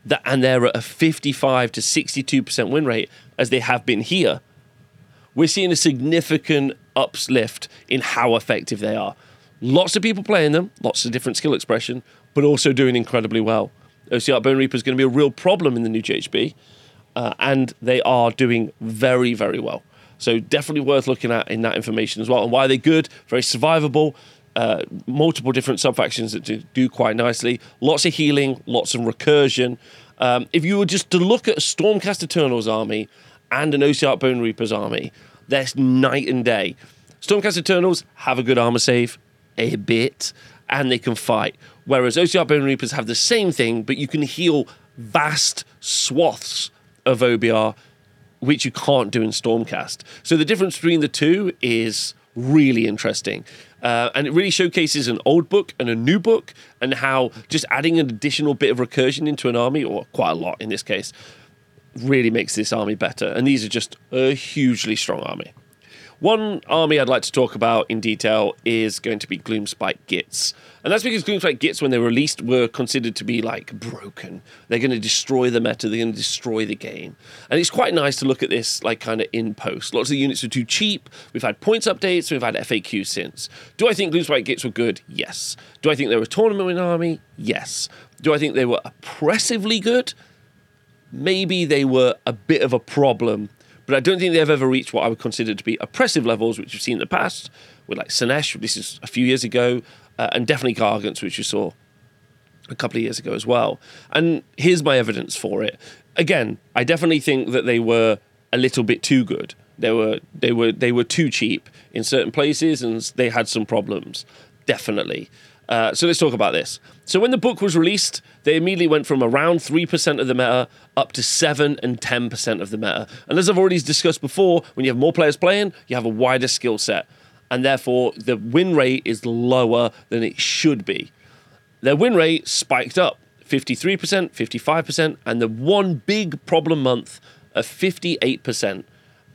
that, 0.06 0.22
and 0.26 0.44
they're 0.44 0.66
at 0.66 0.76
a 0.76 0.82
55 0.82 1.72
to 1.74 1.82
62% 1.82 2.70
win 2.70 2.86
rate, 2.86 3.10
as 3.38 3.50
they 3.50 3.60
have 3.60 3.86
been 3.86 4.02
here, 4.02 4.42
we're 5.36 5.48
seeing 5.48 5.72
a 5.72 5.76
significant 5.76 6.74
uplift 6.96 7.68
in 7.88 8.02
how 8.02 8.36
effective 8.36 8.80
they 8.80 8.96
are. 8.96 9.16
Lots 9.62 9.96
of 9.96 10.02
people 10.02 10.24
playing 10.24 10.52
them, 10.54 10.72
lots 10.82 11.06
of 11.06 11.12
different 11.12 11.38
skill 11.38 11.54
expression, 11.54 12.04
but 12.34 12.44
also 12.44 12.74
doing 12.74 12.96
incredibly 12.96 13.40
well. 13.40 13.72
Ossiarch 14.12 14.44
Bonereaper 14.44 14.76
is 14.76 14.84
going 14.84 14.98
to 14.98 15.02
be 15.02 15.06
a 15.06 15.16
real 15.16 15.32
problem 15.32 15.76
in 15.76 15.84
the 15.84 15.90
new 15.90 16.02
GHB, 16.02 16.54
uh, 17.16 17.34
and 17.40 17.74
they 17.82 18.02
are 18.02 18.32
doing 18.32 18.72
very, 18.82 19.34
very 19.34 19.60
well. 19.60 19.84
So 20.22 20.40
definitely 20.40 20.82
worth 20.82 21.08
looking 21.08 21.32
at 21.32 21.50
in 21.50 21.62
that 21.62 21.76
information 21.76 22.22
as 22.22 22.30
well. 22.30 22.44
And 22.44 22.52
why 22.52 22.68
they're 22.68 22.78
they 22.78 22.78
good? 22.78 23.10
Very 23.28 23.42
survivable 23.42 24.16
uh, 24.56 24.84
multiple 25.08 25.52
different 25.52 25.80
subfactions 25.80 26.34
that 26.34 26.44
do, 26.44 26.58
do, 26.74 26.90
quite 26.90 27.16
nicely. 27.16 27.60
Lots 27.80 28.06
of 28.06 28.14
healing, 28.14 28.62
lots 28.66 28.94
of 28.94 29.02
recursion. 29.02 29.78
Um, 30.18 30.48
if 30.54 30.66
you 30.66 30.78
were 30.78 30.86
just 30.86 31.10
to 31.12 31.18
look 31.18 31.48
at 31.48 31.58
a 31.58 31.62
Stormcast 31.62 32.24
Eternals 32.24 32.68
army 32.68 33.08
and 33.52 33.74
an 33.74 33.82
Ossiarch 33.82 34.20
Bonereapers 34.20 34.72
army, 34.72 35.12
they're 35.48 35.66
night 35.76 36.28
and 36.28 36.44
day. 36.44 36.76
Stormcast 37.22 37.58
Eternals 37.58 38.04
have 38.16 38.40
a 38.40 38.44
good 38.44 38.58
armor 38.58 38.80
save, 38.80 39.18
a 39.58 39.76
bit, 39.76 40.34
and 40.70 40.92
they 40.92 41.00
can 41.00 41.16
fight. 41.16 41.56
Whereas 41.86 42.18
Ossiarch 42.18 42.48
Bonereapers 42.48 42.92
have 42.92 43.08
the 43.08 43.16
same 43.16 43.52
thing, 43.52 43.84
but 43.84 43.98
you 43.98 44.08
can 44.08 44.22
heal 44.22 44.68
vast 44.98 45.64
swaths 45.80 46.72
of 47.06 47.20
OBR, 47.20 47.76
which 48.42 48.66
you 48.66 48.72
can't 48.72 49.10
do 49.10 49.22
in 49.22 49.30
Stormcast. 49.30 50.02
So 50.24 50.36
the 50.36 50.46
difference 50.46 50.76
between 50.76 51.00
the 51.00 51.08
two 51.08 51.54
is 51.62 52.14
really 52.36 52.88
interesting. 52.88 53.46
Uh, 53.82 54.10
and 54.14 54.28
it 54.28 54.32
really 54.32 54.50
showcases 54.50 55.08
an 55.08 55.20
old 55.26 55.48
book 55.48 55.74
and 55.80 55.90
a 55.90 55.96
new 55.96 56.20
book, 56.20 56.54
and 56.82 56.96
how 56.96 57.32
just 57.50 57.66
adding 57.72 58.00
an 58.00 58.10
additional 58.10 58.54
bit 58.54 58.70
of 58.72 58.78
recursion 58.78 59.28
into 59.28 59.48
an 59.48 59.56
army, 59.56 59.84
or 59.84 60.06
quite 60.12 60.32
a 60.32 60.36
lot 60.36 60.62
in 60.62 60.70
this 60.70 60.84
case, 60.84 61.14
really 61.96 62.30
makes 62.30 62.56
this 62.56 62.72
army 62.72 62.96
better. 62.96 63.28
And 63.28 63.48
these 63.48 63.66
are 63.66 63.70
just 63.70 63.98
a 64.12 64.34
hugely 64.34 64.96
strong 64.96 65.22
army. 65.22 65.54
One 66.22 66.62
army 66.68 67.00
I'd 67.00 67.10
like 67.10 67.24
to 67.24 67.32
talk 67.32 67.56
about 67.56 67.88
in 67.90 68.00
detail 68.00 68.56
is 68.64 69.00
going 69.00 69.18
to 69.18 69.28
be 69.28 69.40
Gloomspite 69.40 69.98
Gitz. 70.08 70.54
And 70.84 70.94
that's 70.94 71.02
because 71.02 71.24
Gloomspite 71.24 71.58
Gitz, 71.58 71.82
when 71.82 71.90
they 71.90 71.98
were 71.98 72.06
released, 72.06 72.44
were 72.44 72.68
considered 72.68 73.16
to 73.16 73.24
be 73.24 73.42
like 73.42 73.74
broken. 73.74 74.44
They're 74.68 74.78
going 74.78 74.92
to 74.92 75.00
destroy 75.00 75.50
the 75.50 75.60
meta, 75.60 75.90
they're 75.90 75.98
going 75.98 76.12
to 76.12 76.18
destroy 76.18 76.64
the 76.64 76.76
game. 76.76 77.16
And 77.50 77.60
it's 77.60 77.72
quite 77.72 77.96
nice 77.96 78.18
to 78.18 78.26
look 78.26 78.44
at 78.44 78.52
this 78.52 78.84
like 78.84 79.00
kind 79.00 79.20
of 79.22 79.28
in 79.34 79.56
post. 79.56 79.96
Lots 79.96 80.10
of 80.10 80.12
the 80.12 80.18
units 80.18 80.44
are 80.44 80.48
too 80.48 80.64
cheap. 80.64 81.10
We've 81.34 81.42
had 81.42 81.60
points 81.60 81.88
updates, 81.88 82.30
we've 82.30 82.44
had 82.44 82.54
FAQ 82.54 83.08
since. 83.08 83.50
Do 83.78 83.90
I 83.90 83.96
think 83.96 84.14
Gloomspite 84.14 84.46
Gitz 84.46 84.64
were 84.64 84.70
good? 84.70 85.02
Yes. 85.08 85.58
Do 85.82 85.90
I 85.90 85.96
think 85.96 86.12
they 86.12 86.18
were 86.18 86.22
a 86.22 86.28
tournament 86.28 86.68
winning 86.68 86.84
army? 86.84 87.20
Yes. 87.36 87.90
Do 88.22 88.32
I 88.32 88.38
think 88.38 88.54
they 88.54 88.66
were 88.66 88.82
oppressively 88.86 89.80
good? 89.80 90.14
Maybe 91.12 91.66
they 91.66 91.84
were 91.84 92.14
a 92.28 92.34
bit 92.34 92.62
of 92.62 92.74
a 92.74 92.80
problem 92.80 93.50
but 93.86 93.96
I 93.96 94.00
don't 94.00 94.20
think 94.20 94.34
they've 94.34 94.50
ever 94.50 94.68
reached 94.68 94.94
what 94.94 95.04
I 95.04 95.08
would 95.08 95.20
consider 95.20 95.54
to 95.54 95.64
be 95.64 95.78
oppressive 95.82 96.26
levels, 96.26 96.60
which 96.60 96.74
we've 96.74 96.82
seen 96.82 96.94
in 96.94 97.00
the 97.00 97.06
past 97.06 97.50
with 97.88 97.98
like 97.98 98.10
Slaanesh, 98.10 98.60
this 98.60 98.78
is 98.78 99.00
a 99.04 99.08
few 99.08 99.26
years 99.26 99.44
ago, 99.44 99.82
uh, 100.18 100.30
and 100.32 100.48
definitely 100.48 100.76
Gargants, 100.76 101.22
which 101.22 101.38
you 101.38 101.44
saw 101.44 101.72
a 102.70 102.76
couple 102.76 102.98
of 102.98 103.04
years 103.04 103.20
ago 103.20 103.34
as 103.34 103.46
well. 103.46 103.80
And 104.12 104.44
here's 104.58 104.84
my 104.84 104.98
evidence 104.98 105.36
for 105.36 105.64
it. 105.64 105.80
Again, 106.16 106.58
I 106.76 106.84
definitely 106.84 107.20
think 107.20 107.52
that 107.52 107.66
they 107.66 107.80
were 107.80 108.20
a 108.54 108.58
little 108.58 108.84
bit 108.84 109.04
too 109.04 109.24
good. 109.24 109.56
They 109.78 109.92
were 109.92 110.20
they 110.34 110.52
were 110.52 110.72
they 110.72 110.92
were 110.92 111.04
too 111.04 111.30
cheap 111.30 111.70
in 111.92 112.04
certain 112.04 112.32
places, 112.32 112.84
and 112.84 113.02
they 113.16 113.30
had 113.30 113.48
some 113.48 113.66
problems. 113.66 114.26
Definitely. 114.66 115.30
Uh, 115.72 115.94
so 115.94 116.06
let's 116.06 116.20
talk 116.20 116.34
about 116.34 116.52
this. 116.52 116.82
So 117.06 117.18
when 117.22 117.32
the 117.32 117.38
book 117.38 117.62
was 117.62 117.78
released, 117.78 118.22
they 118.44 118.58
immediately 118.58 118.88
went 118.88 119.08
from 119.08 119.24
around 119.24 119.60
3% 119.60 120.20
of 120.20 120.28
the 120.28 120.34
meta 120.34 120.68
up 120.98 121.14
to 121.14 121.24
7 121.24 121.80
and 121.82 122.00
10% 122.00 122.62
of 122.62 122.72
the 122.72 122.78
meta. 122.78 123.08
And 123.30 123.40
as 123.40 123.50
I've 123.50 123.58
already 123.58 123.80
discussed 123.80 124.20
before, 124.20 124.64
when 124.74 124.84
you 124.84 124.92
have 124.92 124.98
more 124.98 125.14
players 125.14 125.38
playing, 125.38 125.72
you 125.88 125.96
have 125.96 126.04
a 126.04 126.10
wider 126.10 126.50
skill 126.50 126.78
set. 126.78 127.08
And 127.50 127.64
therefore, 127.64 128.12
the 128.18 128.36
win 128.36 128.76
rate 128.76 129.04
is 129.06 129.26
lower 129.26 129.92
than 130.10 130.24
it 130.24 130.42
should 130.42 130.84
be. 130.84 131.10
Their 131.80 131.96
win 131.96 132.16
rate 132.16 132.50
spiked 132.50 132.98
up 132.98 133.18
53%, 133.48 134.32
55%, 134.32 135.18
and 135.26 135.42
the 135.42 135.48
one 135.48 136.02
big 136.06 136.46
problem 136.46 136.84
month 136.84 137.22
of 137.56 137.66
58%. 137.66 138.84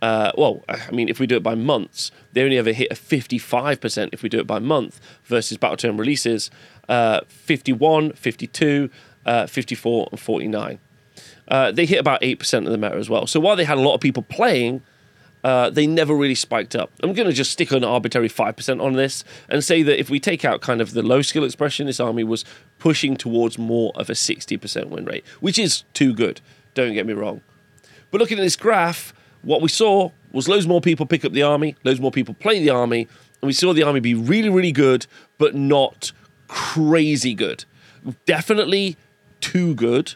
Uh, 0.03 0.33
well, 0.37 0.63
I 0.69 0.91
mean, 0.91 1.09
if 1.09 1.19
we 1.19 1.27
do 1.27 1.37
it 1.37 1.43
by 1.43 1.55
months, 1.55 2.11
they 2.33 2.43
only 2.43 2.59
ever 2.59 2.73
hit 2.73 2.89
a 2.91 2.95
55% 2.95 4.11
if 4.13 4.23
we 4.23 4.29
do 4.29 4.39
it 4.39 4.47
by 4.47 4.59
month 4.59 5.01
versus 5.25 5.57
Battletome 5.59 5.99
releases 5.99 6.51
uh, 6.89 7.21
51, 7.29 8.13
52, 8.13 8.91
uh, 9.25 9.47
54, 9.47 10.09
and 10.11 10.21
49. 10.21 10.79
Uh, 11.49 11.73
they 11.73 11.87
hit 11.87 11.99
about 11.99 12.21
8% 12.23 12.59
of 12.59 12.73
the 12.73 12.79
meta 12.79 12.97
as 12.97 13.09
well. 13.09 13.27
So 13.27 13.41
while 13.41 13.57
they 13.57 13.65
had 13.65 13.79
a 13.79 13.81
lot 13.81 13.95
of 13.95 14.01
people 14.01 14.23
playing, 14.23 14.83
uh, 15.45 15.71
they 15.71 15.87
never 15.87 16.15
really 16.15 16.35
spiked 16.35 16.75
up. 16.75 16.91
I'm 17.03 17.13
going 17.13 17.29
to 17.29 17.35
just 17.35 17.53
stick 17.53 17.71
an 17.71 17.85
arbitrary 17.85 18.29
5% 18.29 18.83
on 18.83 18.95
this 18.95 19.23
and 19.49 19.63
say 19.63 19.83
that 19.83 19.99
if 19.99 20.11
we 20.11 20.19
take 20.19 20.45
out 20.45 20.61
kind 20.61 20.81
of 20.81 20.93
the 20.93 21.03
low 21.03 21.23
skill 21.23 21.45
expression, 21.45 21.87
this 21.87 22.01
army 22.01 22.25
was 22.25 22.45
pushing 22.79 23.17
towards 23.17 23.57
more 23.57 23.93
of 23.95 24.11
a 24.11 24.15
60% 24.15 24.89
win 24.89 25.05
rate, 25.05 25.25
which 25.41 25.59
is 25.59 25.85
too 25.95 26.13
good. 26.13 26.41
Don't 26.75 26.95
get 26.95 27.07
me 27.07 27.13
wrong. 27.13 27.43
But 28.11 28.21
looking 28.21 28.39
at 28.39 28.43
this 28.43 28.57
graph, 28.57 29.15
what 29.47 29.63
we 29.63 29.69
saw 29.69 30.11
was 30.33 30.49
loads 30.49 30.67
more 30.67 30.81
people 30.81 31.07
pick 31.07 31.25
up 31.25 31.33
the 31.33 31.43
army, 31.45 31.77
loads 31.85 32.01
more 32.01 32.11
people 32.11 32.35
play 32.35 32.59
the 32.59 32.71
army, 32.71 33.07
and 33.41 33.47
we 33.47 33.53
saw 33.53 33.73
the 33.73 33.85
army 33.85 34.01
be 34.01 34.13
really, 34.13 34.49
really 34.49 34.73
good, 34.73 35.07
but 35.39 35.55
not 35.55 36.11
crazy 36.49 37.33
good. 37.33 37.65
Definitely 38.25 38.97
too 39.41 39.75
good. 39.77 40.15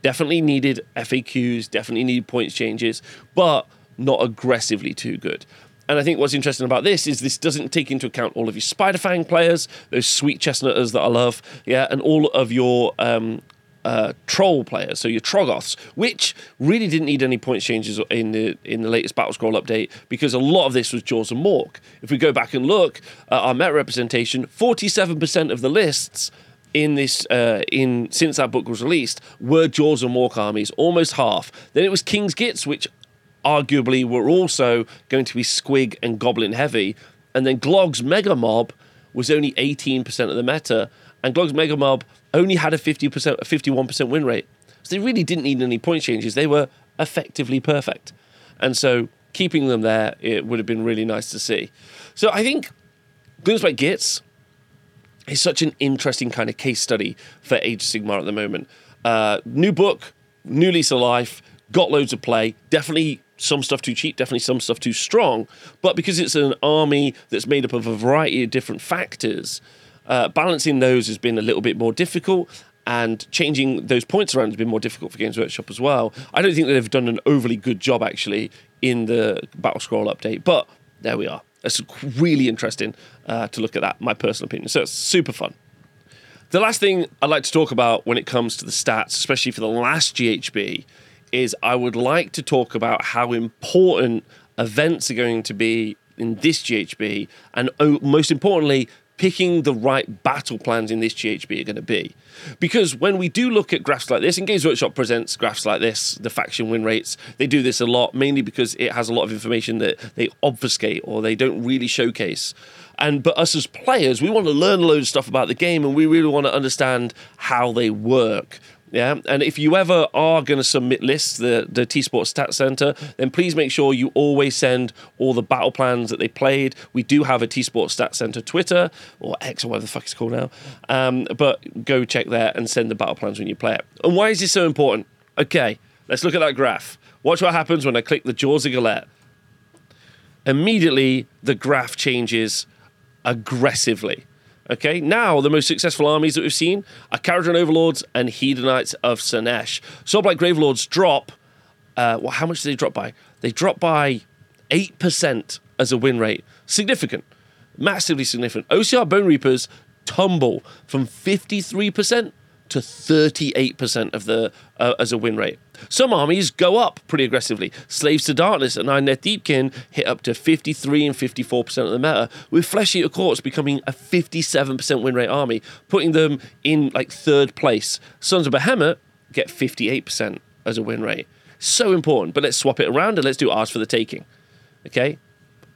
Definitely 0.00 0.40
needed 0.40 0.80
FAQs, 0.96 1.70
definitely 1.70 2.04
needed 2.04 2.26
points 2.26 2.54
changes, 2.54 3.02
but 3.34 3.66
not 3.98 4.22
aggressively 4.22 4.94
too 4.94 5.18
good. 5.18 5.44
And 5.86 5.98
I 5.98 6.02
think 6.02 6.18
what's 6.18 6.32
interesting 6.32 6.64
about 6.64 6.84
this 6.84 7.06
is 7.06 7.20
this 7.20 7.36
doesn't 7.36 7.68
take 7.68 7.90
into 7.90 8.06
account 8.06 8.34
all 8.34 8.48
of 8.48 8.54
your 8.54 8.62
Spiderfang 8.62 9.28
players, 9.28 9.68
those 9.90 10.06
sweet 10.06 10.40
chestnutters 10.40 10.92
that 10.92 11.00
I 11.00 11.08
love, 11.08 11.42
yeah, 11.66 11.86
and 11.90 12.00
all 12.00 12.28
of 12.28 12.50
your 12.50 12.94
um, 12.98 13.42
uh, 13.84 14.12
troll 14.26 14.64
players, 14.64 14.98
so 14.98 15.08
your 15.08 15.20
Troggoths, 15.20 15.78
which 15.94 16.34
really 16.58 16.88
didn't 16.88 17.06
need 17.06 17.22
any 17.22 17.38
points 17.38 17.64
changes 17.64 18.00
in 18.10 18.32
the 18.32 18.56
in 18.64 18.82
the 18.82 18.88
latest 18.88 19.14
Battle 19.14 19.32
Scroll 19.32 19.60
update 19.60 19.90
because 20.08 20.34
a 20.34 20.38
lot 20.38 20.66
of 20.66 20.72
this 20.72 20.92
was 20.92 21.02
Jaws 21.02 21.30
and 21.30 21.44
Mork. 21.44 21.76
If 22.02 22.10
we 22.10 22.18
go 22.18 22.32
back 22.32 22.54
and 22.54 22.66
look 22.66 23.00
at 23.28 23.38
our 23.38 23.54
meta 23.54 23.72
representation, 23.72 24.46
forty-seven 24.46 25.20
percent 25.20 25.50
of 25.52 25.60
the 25.60 25.68
lists 25.68 26.30
in 26.72 26.94
this 26.96 27.26
uh, 27.26 27.62
in 27.70 28.10
since 28.10 28.36
that 28.36 28.50
book 28.50 28.68
was 28.68 28.82
released 28.82 29.20
were 29.40 29.68
Jaws 29.68 30.02
and 30.02 30.14
Mork 30.14 30.36
armies, 30.36 30.70
almost 30.72 31.12
half. 31.12 31.52
Then 31.72 31.84
it 31.84 31.90
was 31.90 32.02
King's 32.02 32.34
Gits, 32.34 32.66
which 32.66 32.88
arguably 33.44 34.04
were 34.04 34.28
also 34.28 34.86
going 35.08 35.24
to 35.26 35.34
be 35.34 35.42
Squig 35.42 35.96
and 36.02 36.18
Goblin 36.18 36.54
heavy, 36.54 36.96
and 37.34 37.46
then 37.46 37.58
Glogg's 37.58 38.02
Megamob 38.02 38.70
was 39.12 39.30
only 39.30 39.54
eighteen 39.56 40.02
percent 40.02 40.30
of 40.30 40.36
the 40.36 40.42
meta, 40.42 40.90
and 41.22 41.34
Glogg's 41.34 41.52
Megamob 41.52 42.02
only 42.34 42.56
had 42.56 42.74
a 42.74 42.78
50%, 42.78 43.32
a 43.32 43.44
51% 43.44 44.08
win 44.08 44.24
rate. 44.24 44.46
So 44.82 44.96
they 44.96 44.98
really 45.00 45.24
didn't 45.24 45.44
need 45.44 45.62
any 45.62 45.78
point 45.78 46.02
changes. 46.02 46.34
They 46.34 46.46
were 46.46 46.68
effectively 46.98 47.60
perfect. 47.60 48.12
And 48.60 48.76
so 48.76 49.08
keeping 49.32 49.68
them 49.68 49.80
there, 49.80 50.14
it 50.20 50.44
would 50.46 50.58
have 50.58 50.66
been 50.66 50.84
really 50.84 51.04
nice 51.04 51.30
to 51.30 51.38
see. 51.38 51.70
So 52.14 52.30
I 52.32 52.42
think 52.42 52.70
Gloomspite 53.42 53.76
Gitz 53.76 54.20
is 55.26 55.40
such 55.40 55.62
an 55.62 55.74
interesting 55.80 56.30
kind 56.30 56.50
of 56.50 56.56
case 56.56 56.80
study 56.80 57.16
for 57.40 57.58
Age 57.62 57.82
of 57.82 57.88
Sigmar 57.88 58.18
at 58.18 58.26
the 58.26 58.32
moment. 58.32 58.68
Uh, 59.04 59.40
new 59.44 59.72
book, 59.72 60.12
new 60.44 60.70
lease 60.70 60.90
of 60.90 61.00
life, 61.00 61.42
got 61.72 61.90
loads 61.90 62.12
of 62.12 62.20
play. 62.20 62.54
Definitely 62.70 63.22
some 63.36 63.62
stuff 63.62 63.82
too 63.82 63.94
cheap, 63.94 64.16
definitely 64.16 64.38
some 64.38 64.60
stuff 64.60 64.80
too 64.80 64.92
strong. 64.92 65.48
But 65.82 65.96
because 65.96 66.18
it's 66.18 66.34
an 66.34 66.54
army 66.62 67.14
that's 67.30 67.46
made 67.46 67.64
up 67.64 67.72
of 67.72 67.86
a 67.86 67.96
variety 67.96 68.44
of 68.44 68.50
different 68.50 68.80
factors, 68.80 69.60
uh, 70.06 70.28
balancing 70.28 70.80
those 70.80 71.06
has 71.06 71.18
been 71.18 71.38
a 71.38 71.42
little 71.42 71.62
bit 71.62 71.76
more 71.76 71.92
difficult, 71.92 72.48
and 72.86 73.30
changing 73.30 73.86
those 73.86 74.04
points 74.04 74.34
around 74.34 74.48
has 74.48 74.56
been 74.56 74.68
more 74.68 74.80
difficult 74.80 75.12
for 75.12 75.18
Games 75.18 75.38
Workshop 75.38 75.70
as 75.70 75.80
well. 75.80 76.12
I 76.32 76.42
don't 76.42 76.54
think 76.54 76.66
they've 76.66 76.90
done 76.90 77.08
an 77.08 77.20
overly 77.26 77.56
good 77.56 77.80
job 77.80 78.02
actually 78.02 78.50
in 78.82 79.06
the 79.06 79.40
Battle 79.56 79.80
Scroll 79.80 80.12
update, 80.14 80.44
but 80.44 80.68
there 81.00 81.16
we 81.16 81.26
are. 81.26 81.42
It's 81.62 81.80
really 82.16 82.48
interesting 82.48 82.94
uh, 83.26 83.48
to 83.48 83.60
look 83.60 83.74
at 83.74 83.82
that, 83.82 84.00
my 84.00 84.12
personal 84.12 84.46
opinion. 84.46 84.68
So 84.68 84.82
it's 84.82 84.92
super 84.92 85.32
fun. 85.32 85.54
The 86.50 86.60
last 86.60 86.78
thing 86.78 87.06
I'd 87.22 87.30
like 87.30 87.42
to 87.44 87.50
talk 87.50 87.72
about 87.72 88.06
when 88.06 88.18
it 88.18 88.26
comes 88.26 88.56
to 88.58 88.64
the 88.64 88.70
stats, 88.70 89.08
especially 89.08 89.50
for 89.50 89.60
the 89.60 89.66
last 89.66 90.14
GHB, 90.14 90.84
is 91.32 91.56
I 91.62 91.74
would 91.74 91.96
like 91.96 92.32
to 92.32 92.42
talk 92.42 92.74
about 92.74 93.02
how 93.02 93.32
important 93.32 94.24
events 94.58 95.10
are 95.10 95.14
going 95.14 95.42
to 95.44 95.54
be 95.54 95.96
in 96.16 96.36
this 96.36 96.62
GHB, 96.62 97.26
and 97.54 97.70
oh, 97.80 97.98
most 98.02 98.30
importantly, 98.30 98.88
picking 99.16 99.62
the 99.62 99.74
right 99.74 100.22
battle 100.22 100.58
plans 100.58 100.90
in 100.90 101.00
this 101.00 101.14
GHB 101.14 101.60
are 101.60 101.64
going 101.64 101.76
to 101.76 101.82
be. 101.82 102.14
Because 102.58 102.96
when 102.96 103.16
we 103.16 103.28
do 103.28 103.48
look 103.48 103.72
at 103.72 103.82
graphs 103.82 104.10
like 104.10 104.22
this, 104.22 104.38
and 104.38 104.46
Games 104.46 104.66
Workshop 104.66 104.94
presents 104.94 105.36
graphs 105.36 105.64
like 105.64 105.80
this, 105.80 106.16
the 106.16 106.30
faction 106.30 106.68
win 106.68 106.82
rates, 106.82 107.16
they 107.38 107.46
do 107.46 107.62
this 107.62 107.80
a 107.80 107.86
lot, 107.86 108.14
mainly 108.14 108.42
because 108.42 108.74
it 108.74 108.92
has 108.92 109.08
a 109.08 109.14
lot 109.14 109.22
of 109.22 109.32
information 109.32 109.78
that 109.78 109.98
they 110.16 110.28
obfuscate 110.42 111.02
or 111.04 111.22
they 111.22 111.36
don't 111.36 111.64
really 111.64 111.86
showcase. 111.86 112.54
And 112.98 113.22
but 113.22 113.36
us 113.38 113.54
as 113.54 113.66
players, 113.66 114.22
we 114.22 114.30
want 114.30 114.46
to 114.46 114.52
learn 114.52 114.80
a 114.80 114.86
of 114.98 115.06
stuff 115.06 115.28
about 115.28 115.48
the 115.48 115.54
game 115.54 115.84
and 115.84 115.94
we 115.94 116.06
really 116.06 116.28
want 116.28 116.46
to 116.46 116.54
understand 116.54 117.14
how 117.36 117.72
they 117.72 117.90
work. 117.90 118.58
Yeah, 118.94 119.16
and 119.26 119.42
if 119.42 119.58
you 119.58 119.74
ever 119.74 120.06
are 120.14 120.40
going 120.40 120.58
to 120.58 120.64
submit 120.64 121.02
lists, 121.02 121.36
the 121.38 121.66
the 121.68 121.84
T 121.84 122.00
Sports 122.00 122.30
Stat 122.30 122.54
Center, 122.54 122.94
then 123.16 123.28
please 123.28 123.56
make 123.56 123.72
sure 123.72 123.92
you 123.92 124.12
always 124.14 124.54
send 124.54 124.92
all 125.18 125.34
the 125.34 125.42
battle 125.42 125.72
plans 125.72 126.10
that 126.10 126.20
they 126.20 126.28
played. 126.28 126.76
We 126.92 127.02
do 127.02 127.24
have 127.24 127.42
a 127.42 127.48
T 127.48 127.64
Sports 127.64 127.94
Stat 127.94 128.14
Center 128.14 128.40
Twitter 128.40 128.92
or 129.18 129.34
X 129.40 129.64
or 129.64 129.68
whatever 129.68 129.86
the 129.86 129.90
fuck 129.90 130.04
it's 130.04 130.14
called 130.14 130.30
now, 130.30 130.48
um, 130.88 131.26
but 131.36 131.84
go 131.84 132.04
check 132.04 132.28
there 132.28 132.52
and 132.54 132.70
send 132.70 132.88
the 132.88 132.94
battle 132.94 133.16
plans 133.16 133.40
when 133.40 133.48
you 133.48 133.56
play 133.56 133.74
it. 133.74 133.84
And 134.04 134.14
why 134.14 134.28
is 134.28 134.38
this 134.38 134.52
so 134.52 134.64
important? 134.64 135.08
Okay, 135.38 135.80
let's 136.06 136.22
look 136.22 136.36
at 136.36 136.38
that 136.38 136.54
graph. 136.54 136.96
Watch 137.24 137.42
what 137.42 137.52
happens 137.52 137.84
when 137.84 137.96
I 137.96 138.00
click 138.00 138.22
the 138.22 138.32
Jaws 138.32 138.64
of 138.64 138.70
Gallet. 138.70 139.08
Immediately, 140.46 141.26
the 141.42 141.56
graph 141.56 141.96
changes 141.96 142.68
aggressively. 143.24 144.24
Okay, 144.70 144.98
now 145.00 145.42
the 145.42 145.50
most 145.50 145.68
successful 145.68 146.06
armies 146.06 146.34
that 146.34 146.40
we've 146.40 146.54
seen 146.54 146.84
are 147.12 147.18
Kharadron 147.18 147.54
Overlords 147.54 148.02
and 148.14 148.30
Hedonites 148.30 148.94
of 149.02 149.20
Slaanesh. 149.20 149.80
Soulblight 150.04 150.36
Gravelords 150.36 150.88
drop. 150.88 151.32
Uh, 151.98 152.18
well, 152.20 152.30
how 152.30 152.46
much 152.46 152.62
do 152.62 152.70
they 152.70 152.76
drop 152.76 152.94
by? 152.94 153.12
They 153.42 153.50
drop 153.50 153.78
by 153.78 154.22
8% 154.70 155.60
as 155.78 155.92
a 155.92 155.98
win 155.98 156.18
rate. 156.18 156.44
Significant. 156.64 157.24
Massively 157.76 158.24
significant. 158.24 158.66
Ossiarch 158.68 159.08
Bonereapers 159.08 159.68
tumble 160.06 160.62
from 160.86 161.06
53% 161.06 162.32
to 162.68 162.78
38% 162.78 164.14
of 164.14 164.24
the 164.24 164.52
uh, 164.78 164.94
as 164.98 165.12
a 165.12 165.18
win 165.18 165.36
rate. 165.36 165.58
Some 165.88 166.12
armies 166.12 166.50
go 166.50 166.76
up 166.76 167.00
pretty 167.06 167.24
aggressively. 167.24 167.72
Slaves 167.88 168.24
to 168.24 168.34
Darkness 168.34 168.76
and 168.76 168.88
Idoneth 168.88 169.20
Deepkin 169.20 169.72
hit 169.90 170.06
up 170.06 170.22
to 170.22 170.34
53 170.34 171.06
and 171.06 171.14
54% 171.14 171.84
of 171.84 171.90
the 171.90 171.98
meta, 171.98 172.28
with 172.50 172.64
Flesh 172.64 172.94
Eater 172.94 173.08
Courts 173.08 173.40
becoming 173.40 173.80
a 173.86 173.92
57% 173.92 175.02
win 175.02 175.14
rate 175.14 175.28
army, 175.28 175.62
putting 175.88 176.12
them 176.12 176.40
in 176.62 176.90
like 176.94 177.12
third 177.12 177.54
place. 177.54 178.00
Sons 178.20 178.46
of 178.46 178.52
Behemat 178.52 178.96
get 179.32 179.48
58% 179.48 180.38
as 180.64 180.78
a 180.78 180.82
win 180.82 181.02
rate. 181.02 181.26
So 181.58 181.92
important, 181.92 182.34
but 182.34 182.42
let's 182.42 182.56
swap 182.56 182.80
it 182.80 182.88
around 182.88 183.18
and 183.18 183.24
let's 183.24 183.36
do 183.36 183.50
ours 183.50 183.70
for 183.70 183.78
the 183.78 183.86
taking. 183.86 184.24
Okay? 184.86 185.18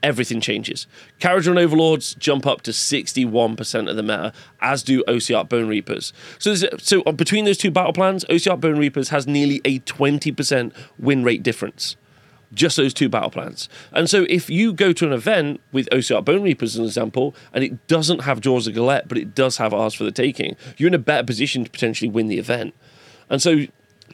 Everything 0.01 0.39
changes. 0.39 0.87
Kharadron 1.19 1.59
Overlords 1.59 2.15
jump 2.15 2.47
up 2.47 2.61
to 2.61 2.71
61% 2.71 3.89
of 3.89 3.95
the 3.97 4.03
meta, 4.03 4.31
as 4.61 4.81
do 4.81 5.03
Ossiarch 5.03 5.49
Bonereapers. 5.49 6.13
So, 6.37 6.55
so 6.55 7.01
uh, 7.01 7.11
between 7.11 7.43
those 7.43 7.57
two 7.57 7.69
battle 7.69 7.91
plans, 7.91 8.23
Ossiarch 8.25 8.61
Bonereapers 8.61 9.09
has 9.09 9.27
nearly 9.27 9.59
a 9.65 9.79
20% 9.79 10.73
win 10.97 11.23
rate 11.23 11.43
difference. 11.43 11.97
Just 12.53 12.77
those 12.77 12.93
two 12.93 13.09
battle 13.09 13.29
plans. 13.29 13.67
And 13.91 14.09
so 14.09 14.25
if 14.29 14.49
you 14.49 14.73
go 14.73 14.93
to 14.93 15.05
an 15.05 15.11
event 15.11 15.59
with 15.73 15.89
Ossiarch 15.89 16.23
Bonereapers, 16.23 16.75
as 16.75 16.79
an 16.79 16.85
example, 16.85 17.35
and 17.53 17.63
it 17.63 17.85
doesn't 17.87 18.23
have 18.23 18.39
Jaws 18.39 18.67
of 18.67 18.75
Gallet, 18.75 19.07
but 19.07 19.17
it 19.17 19.35
does 19.35 19.57
have 19.57 19.73
ours 19.73 19.93
for 19.93 20.05
the 20.05 20.11
taking, 20.11 20.55
you're 20.77 20.87
in 20.87 20.93
a 20.93 20.99
better 20.99 21.25
position 21.25 21.65
to 21.65 21.69
potentially 21.69 22.09
win 22.09 22.27
the 22.27 22.39
event. 22.39 22.73
And 23.29 23.41
so 23.41 23.65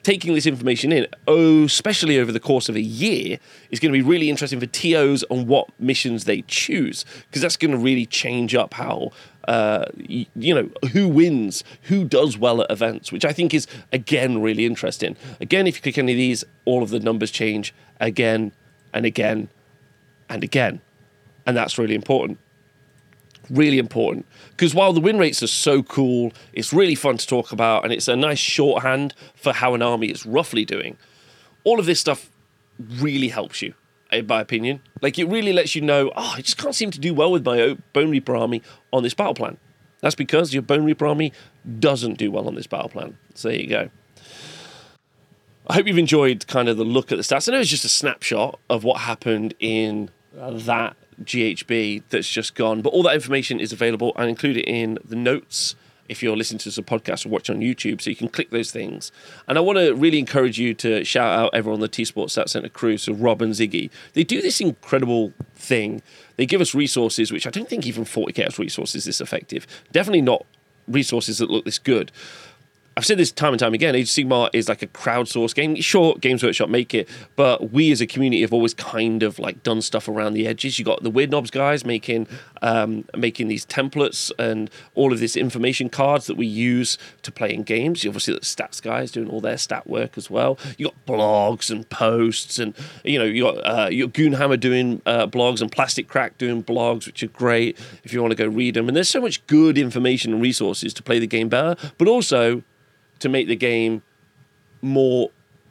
taking 0.05 0.35
this 0.35 0.45
information 0.45 0.91
in, 0.91 1.07
oh, 1.27 1.63
especially 1.63 2.19
over 2.19 2.31
the 2.31 2.39
course 2.39 2.69
of 2.69 2.75
a 2.75 2.81
year, 2.81 3.39
is 3.71 3.79
going 3.79 3.91
to 3.91 3.97
be 3.97 4.07
really 4.07 4.29
interesting 4.29 4.59
for 4.59 4.67
TOs 4.67 5.23
on 5.31 5.47
what 5.47 5.67
missions 5.79 6.25
they 6.25 6.43
choose, 6.43 7.05
because 7.27 7.41
that's 7.41 7.57
going 7.57 7.71
to 7.71 7.77
really 7.77 8.05
change 8.05 8.55
up 8.55 8.75
how. 8.75 9.11
Uh, 9.47 9.85
you, 9.97 10.25
you 10.35 10.55
know 10.55 10.67
who 10.91 11.07
wins, 11.07 11.63
who 11.83 12.03
does 12.03 12.35
well 12.35 12.61
at 12.61 12.71
events, 12.71 13.11
which 13.11 13.23
I 13.23 13.31
think 13.31 13.53
is 13.53 13.67
again 13.91 14.41
really 14.41 14.65
interesting. 14.65 15.15
Again, 15.39 15.67
if 15.67 15.75
you 15.75 15.81
click 15.83 15.99
any 15.99 16.13
of 16.13 16.17
these, 16.17 16.43
all 16.65 16.81
of 16.81 16.89
the 16.89 16.99
numbers 16.99 17.29
change 17.29 17.71
again 17.99 18.53
and 18.91 19.05
again 19.05 19.49
and 20.29 20.43
again, 20.43 20.81
and 21.45 21.55
that's 21.55 21.77
really 21.77 21.93
important 21.93 22.39
really 23.49 23.77
important 23.77 24.25
because 24.51 24.73
while 24.73 24.93
the 24.93 24.99
win 24.99 25.17
rates 25.17 25.41
are 25.43 25.47
so 25.47 25.83
cool, 25.83 26.31
it's 26.53 26.73
really 26.73 26.95
fun 26.95 27.17
to 27.17 27.27
talk 27.27 27.51
about, 27.51 27.83
and 27.83 27.93
it's 27.93 28.07
a 28.07 28.15
nice 28.15 28.39
shorthand 28.39 29.13
for 29.35 29.53
how 29.53 29.73
an 29.73 29.81
army 29.81 30.07
is 30.07 30.25
roughly 30.25 30.65
doing. 30.65 30.97
All 31.63 31.79
of 31.79 31.85
this 31.85 31.99
stuff 31.99 32.29
really 32.79 33.29
helps 33.29 33.61
you, 33.61 33.73
in 34.11 34.27
my 34.27 34.41
opinion. 34.41 34.81
Like 35.01 35.17
it 35.19 35.25
really 35.25 35.53
lets 35.53 35.75
you 35.75 35.81
know, 35.81 36.11
oh, 36.15 36.33
I 36.37 36.41
just 36.41 36.57
can't 36.57 36.75
seem 36.75 36.91
to 36.91 36.99
do 36.99 37.13
well 37.13 37.31
with 37.31 37.45
my 37.45 37.77
Bone 37.93 38.11
Reaper 38.11 38.35
army 38.35 38.61
on 38.91 39.03
this 39.03 39.13
battle 39.13 39.33
plan. 39.33 39.57
That's 40.01 40.15
because 40.15 40.53
your 40.53 40.61
Bone 40.61 40.85
Reaper 40.85 41.07
army 41.07 41.33
doesn't 41.79 42.17
do 42.17 42.31
well 42.31 42.47
on 42.47 42.55
this 42.55 42.67
battle 42.67 42.89
plan. 42.89 43.17
So 43.33 43.49
there 43.49 43.59
you 43.59 43.67
go. 43.67 43.89
I 45.67 45.73
hope 45.73 45.87
you've 45.87 45.97
enjoyed 45.97 46.45
kind 46.45 46.69
of 46.69 46.77
the 46.77 46.83
look 46.83 47.11
at 47.11 47.17
the 47.17 47.23
stats. 47.23 47.49
I 47.49 47.53
know 47.53 47.59
it's 47.59 47.69
just 47.69 47.85
a 47.85 47.89
snapshot 47.89 48.59
of 48.69 48.83
what 48.83 49.01
happened 49.01 49.55
in 49.59 50.11
that 50.33 50.95
GHB 51.23 52.03
that's 52.09 52.29
just 52.29 52.55
gone. 52.55 52.81
But 52.81 52.89
all 52.89 53.03
that 53.03 53.15
information 53.15 53.59
is 53.59 53.71
available. 53.71 54.13
I 54.15 54.25
include 54.25 54.57
it 54.57 54.67
in 54.67 54.99
the 55.03 55.15
notes 55.15 55.75
if 56.07 56.21
you're 56.21 56.37
listening 56.37 56.59
to 56.59 56.69
this 56.69 56.77
podcast 56.79 57.25
or 57.25 57.29
watch 57.29 57.49
on 57.49 57.59
YouTube. 57.59 58.01
So 58.01 58.09
you 58.09 58.15
can 58.15 58.29
click 58.29 58.51
those 58.51 58.71
things. 58.71 59.11
And 59.47 59.57
I 59.57 59.61
want 59.61 59.77
to 59.77 59.93
really 59.93 60.19
encourage 60.19 60.59
you 60.59 60.73
to 60.75 61.03
shout 61.03 61.37
out 61.37 61.49
everyone 61.53 61.77
on 61.77 61.81
the 61.81 61.87
T 61.87 62.05
Sports 62.05 62.33
Stat 62.33 62.49
Center 62.49 62.69
crew. 62.69 62.97
So 62.97 63.13
Rob 63.13 63.41
and 63.41 63.53
Ziggy, 63.53 63.89
they 64.13 64.23
do 64.23 64.41
this 64.41 64.61
incredible 64.61 65.33
thing. 65.55 66.01
They 66.37 66.45
give 66.45 66.61
us 66.61 66.75
resources, 66.75 67.31
which 67.31 67.47
I 67.47 67.49
don't 67.49 67.69
think 67.69 67.85
even 67.85 68.03
40k 68.03 68.57
resources 68.59 69.05
this 69.05 69.21
effective. 69.21 69.65
Definitely 69.91 70.21
not 70.21 70.45
resources 70.87 71.39
that 71.39 71.49
look 71.49 71.65
this 71.65 71.79
good. 71.79 72.11
I've 72.97 73.05
said 73.05 73.17
this 73.17 73.29
time 73.29 73.51
and 73.51 73.59
time 73.59 73.73
again. 73.73 73.93
Age 73.93 74.07
of 74.07 74.09
Sigmar 74.09 74.49
is 74.53 74.69
like 74.69 74.81
a 74.81 74.87
crowdsourced 74.87 75.53
game. 75.53 75.75
Sure, 75.81 76.15
Games 76.15 76.41
Workshop 76.41 76.69
make 76.69 76.93
it, 76.93 77.09
but 77.35 77.71
we 77.71 77.91
as 77.91 77.99
a 77.99 78.07
community 78.07 78.41
have 78.41 78.53
always 78.53 78.73
kind 78.73 79.21
of 79.21 79.37
like 79.37 79.63
done 79.63 79.81
stuff 79.81 80.07
around 80.07 80.33
the 80.33 80.47
edges. 80.47 80.79
You 80.79 80.85
got 80.85 81.03
the 81.03 81.09
Weird 81.09 81.29
Knobs 81.29 81.51
guys 81.51 81.83
making 81.83 82.25
um, 82.61 83.03
making 83.13 83.49
these 83.49 83.65
templates 83.65 84.31
and 84.39 84.69
all 84.93 85.11
of 85.11 85.19
this 85.19 85.35
information 85.35 85.89
cards 85.89 86.27
that 86.27 86.37
we 86.37 86.47
use 86.47 86.97
to 87.23 87.33
play 87.33 87.53
in 87.53 87.63
games. 87.63 88.05
You 88.05 88.11
obviously 88.11 88.35
the 88.35 88.39
stats 88.39 88.81
guys 88.81 89.11
doing 89.11 89.29
all 89.29 89.41
their 89.41 89.57
stat 89.57 89.87
work 89.87 90.17
as 90.17 90.29
well. 90.29 90.57
You 90.77 90.85
got 90.85 91.05
blogs 91.05 91.69
and 91.69 91.89
posts, 91.89 92.59
and 92.59 92.73
you 93.03 93.19
know 93.19 93.25
you 93.25 93.43
got 93.43 93.57
uh, 93.57 93.89
you 93.89 94.07
got 94.07 94.13
Goonhammer 94.13 94.57
doing 94.57 95.01
uh, 95.05 95.27
blogs 95.27 95.59
and 95.59 95.69
Plastic 95.69 96.07
Crack 96.07 96.37
doing 96.37 96.63
blogs, 96.63 97.07
which 97.07 97.21
are 97.23 97.27
great 97.27 97.77
if 98.05 98.13
you 98.13 98.21
want 98.21 98.31
to 98.31 98.37
go 98.37 98.47
read 98.47 98.75
them. 98.75 98.87
And 98.87 98.95
there's 98.95 99.09
so 99.09 99.19
much 99.19 99.45
good 99.47 99.77
information 99.77 100.31
and 100.31 100.41
resources 100.41 100.93
to 100.93 101.03
play 101.03 101.19
the 101.19 101.27
game 101.27 101.49
better, 101.49 101.75
but 101.97 102.07
also 102.07 102.63
to 103.19 103.29
make 103.29 103.47
the 103.47 103.55
game 103.55 104.03
more 104.81 105.29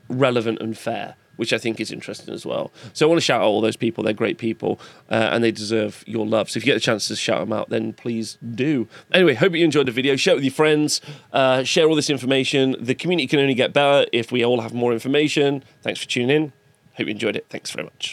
relevant 0.08 0.60
and 0.60 0.76
fair, 0.76 1.16
which 1.36 1.52
I 1.52 1.58
think 1.58 1.80
is 1.80 1.90
interesting 1.90 2.32
as 2.34 2.44
well. 2.44 2.72
So 2.92 3.06
I 3.06 3.08
want 3.08 3.18
to 3.18 3.24
shout 3.24 3.40
out 3.40 3.46
all 3.46 3.60
those 3.60 3.76
people. 3.76 4.04
They're 4.04 4.12
great 4.12 4.38
people 4.38 4.80
uh, 5.10 5.30
and 5.32 5.42
they 5.42 5.50
deserve 5.50 6.04
your 6.06 6.26
love. 6.26 6.50
So 6.50 6.58
if 6.58 6.64
you 6.64 6.72
get 6.72 6.76
a 6.76 6.80
chance 6.80 7.08
to 7.08 7.16
shout 7.16 7.40
them 7.40 7.52
out, 7.52 7.70
then 7.70 7.92
please 7.92 8.38
do. 8.54 8.88
Anyway, 9.12 9.34
hope 9.34 9.54
you 9.54 9.64
enjoyed 9.64 9.86
the 9.86 9.92
video. 9.92 10.16
Share 10.16 10.34
it 10.34 10.36
with 10.36 10.44
your 10.44 10.52
friends. 10.52 11.00
Uh, 11.32 11.62
share 11.62 11.88
all 11.88 11.96
this 11.96 12.10
information. 12.10 12.76
The 12.80 12.94
community 12.94 13.26
can 13.26 13.40
only 13.40 13.54
get 13.54 13.72
better 13.72 14.06
if 14.12 14.30
we 14.32 14.44
all 14.44 14.60
have 14.60 14.74
more 14.74 14.92
information. 14.92 15.64
Thanks 15.82 16.00
for 16.00 16.08
tuning 16.08 16.30
in. 16.30 16.52
Hope 16.96 17.06
you 17.06 17.12
enjoyed 17.12 17.36
it. 17.36 17.46
Thanks 17.50 17.70
very 17.70 17.84
much. 17.84 18.12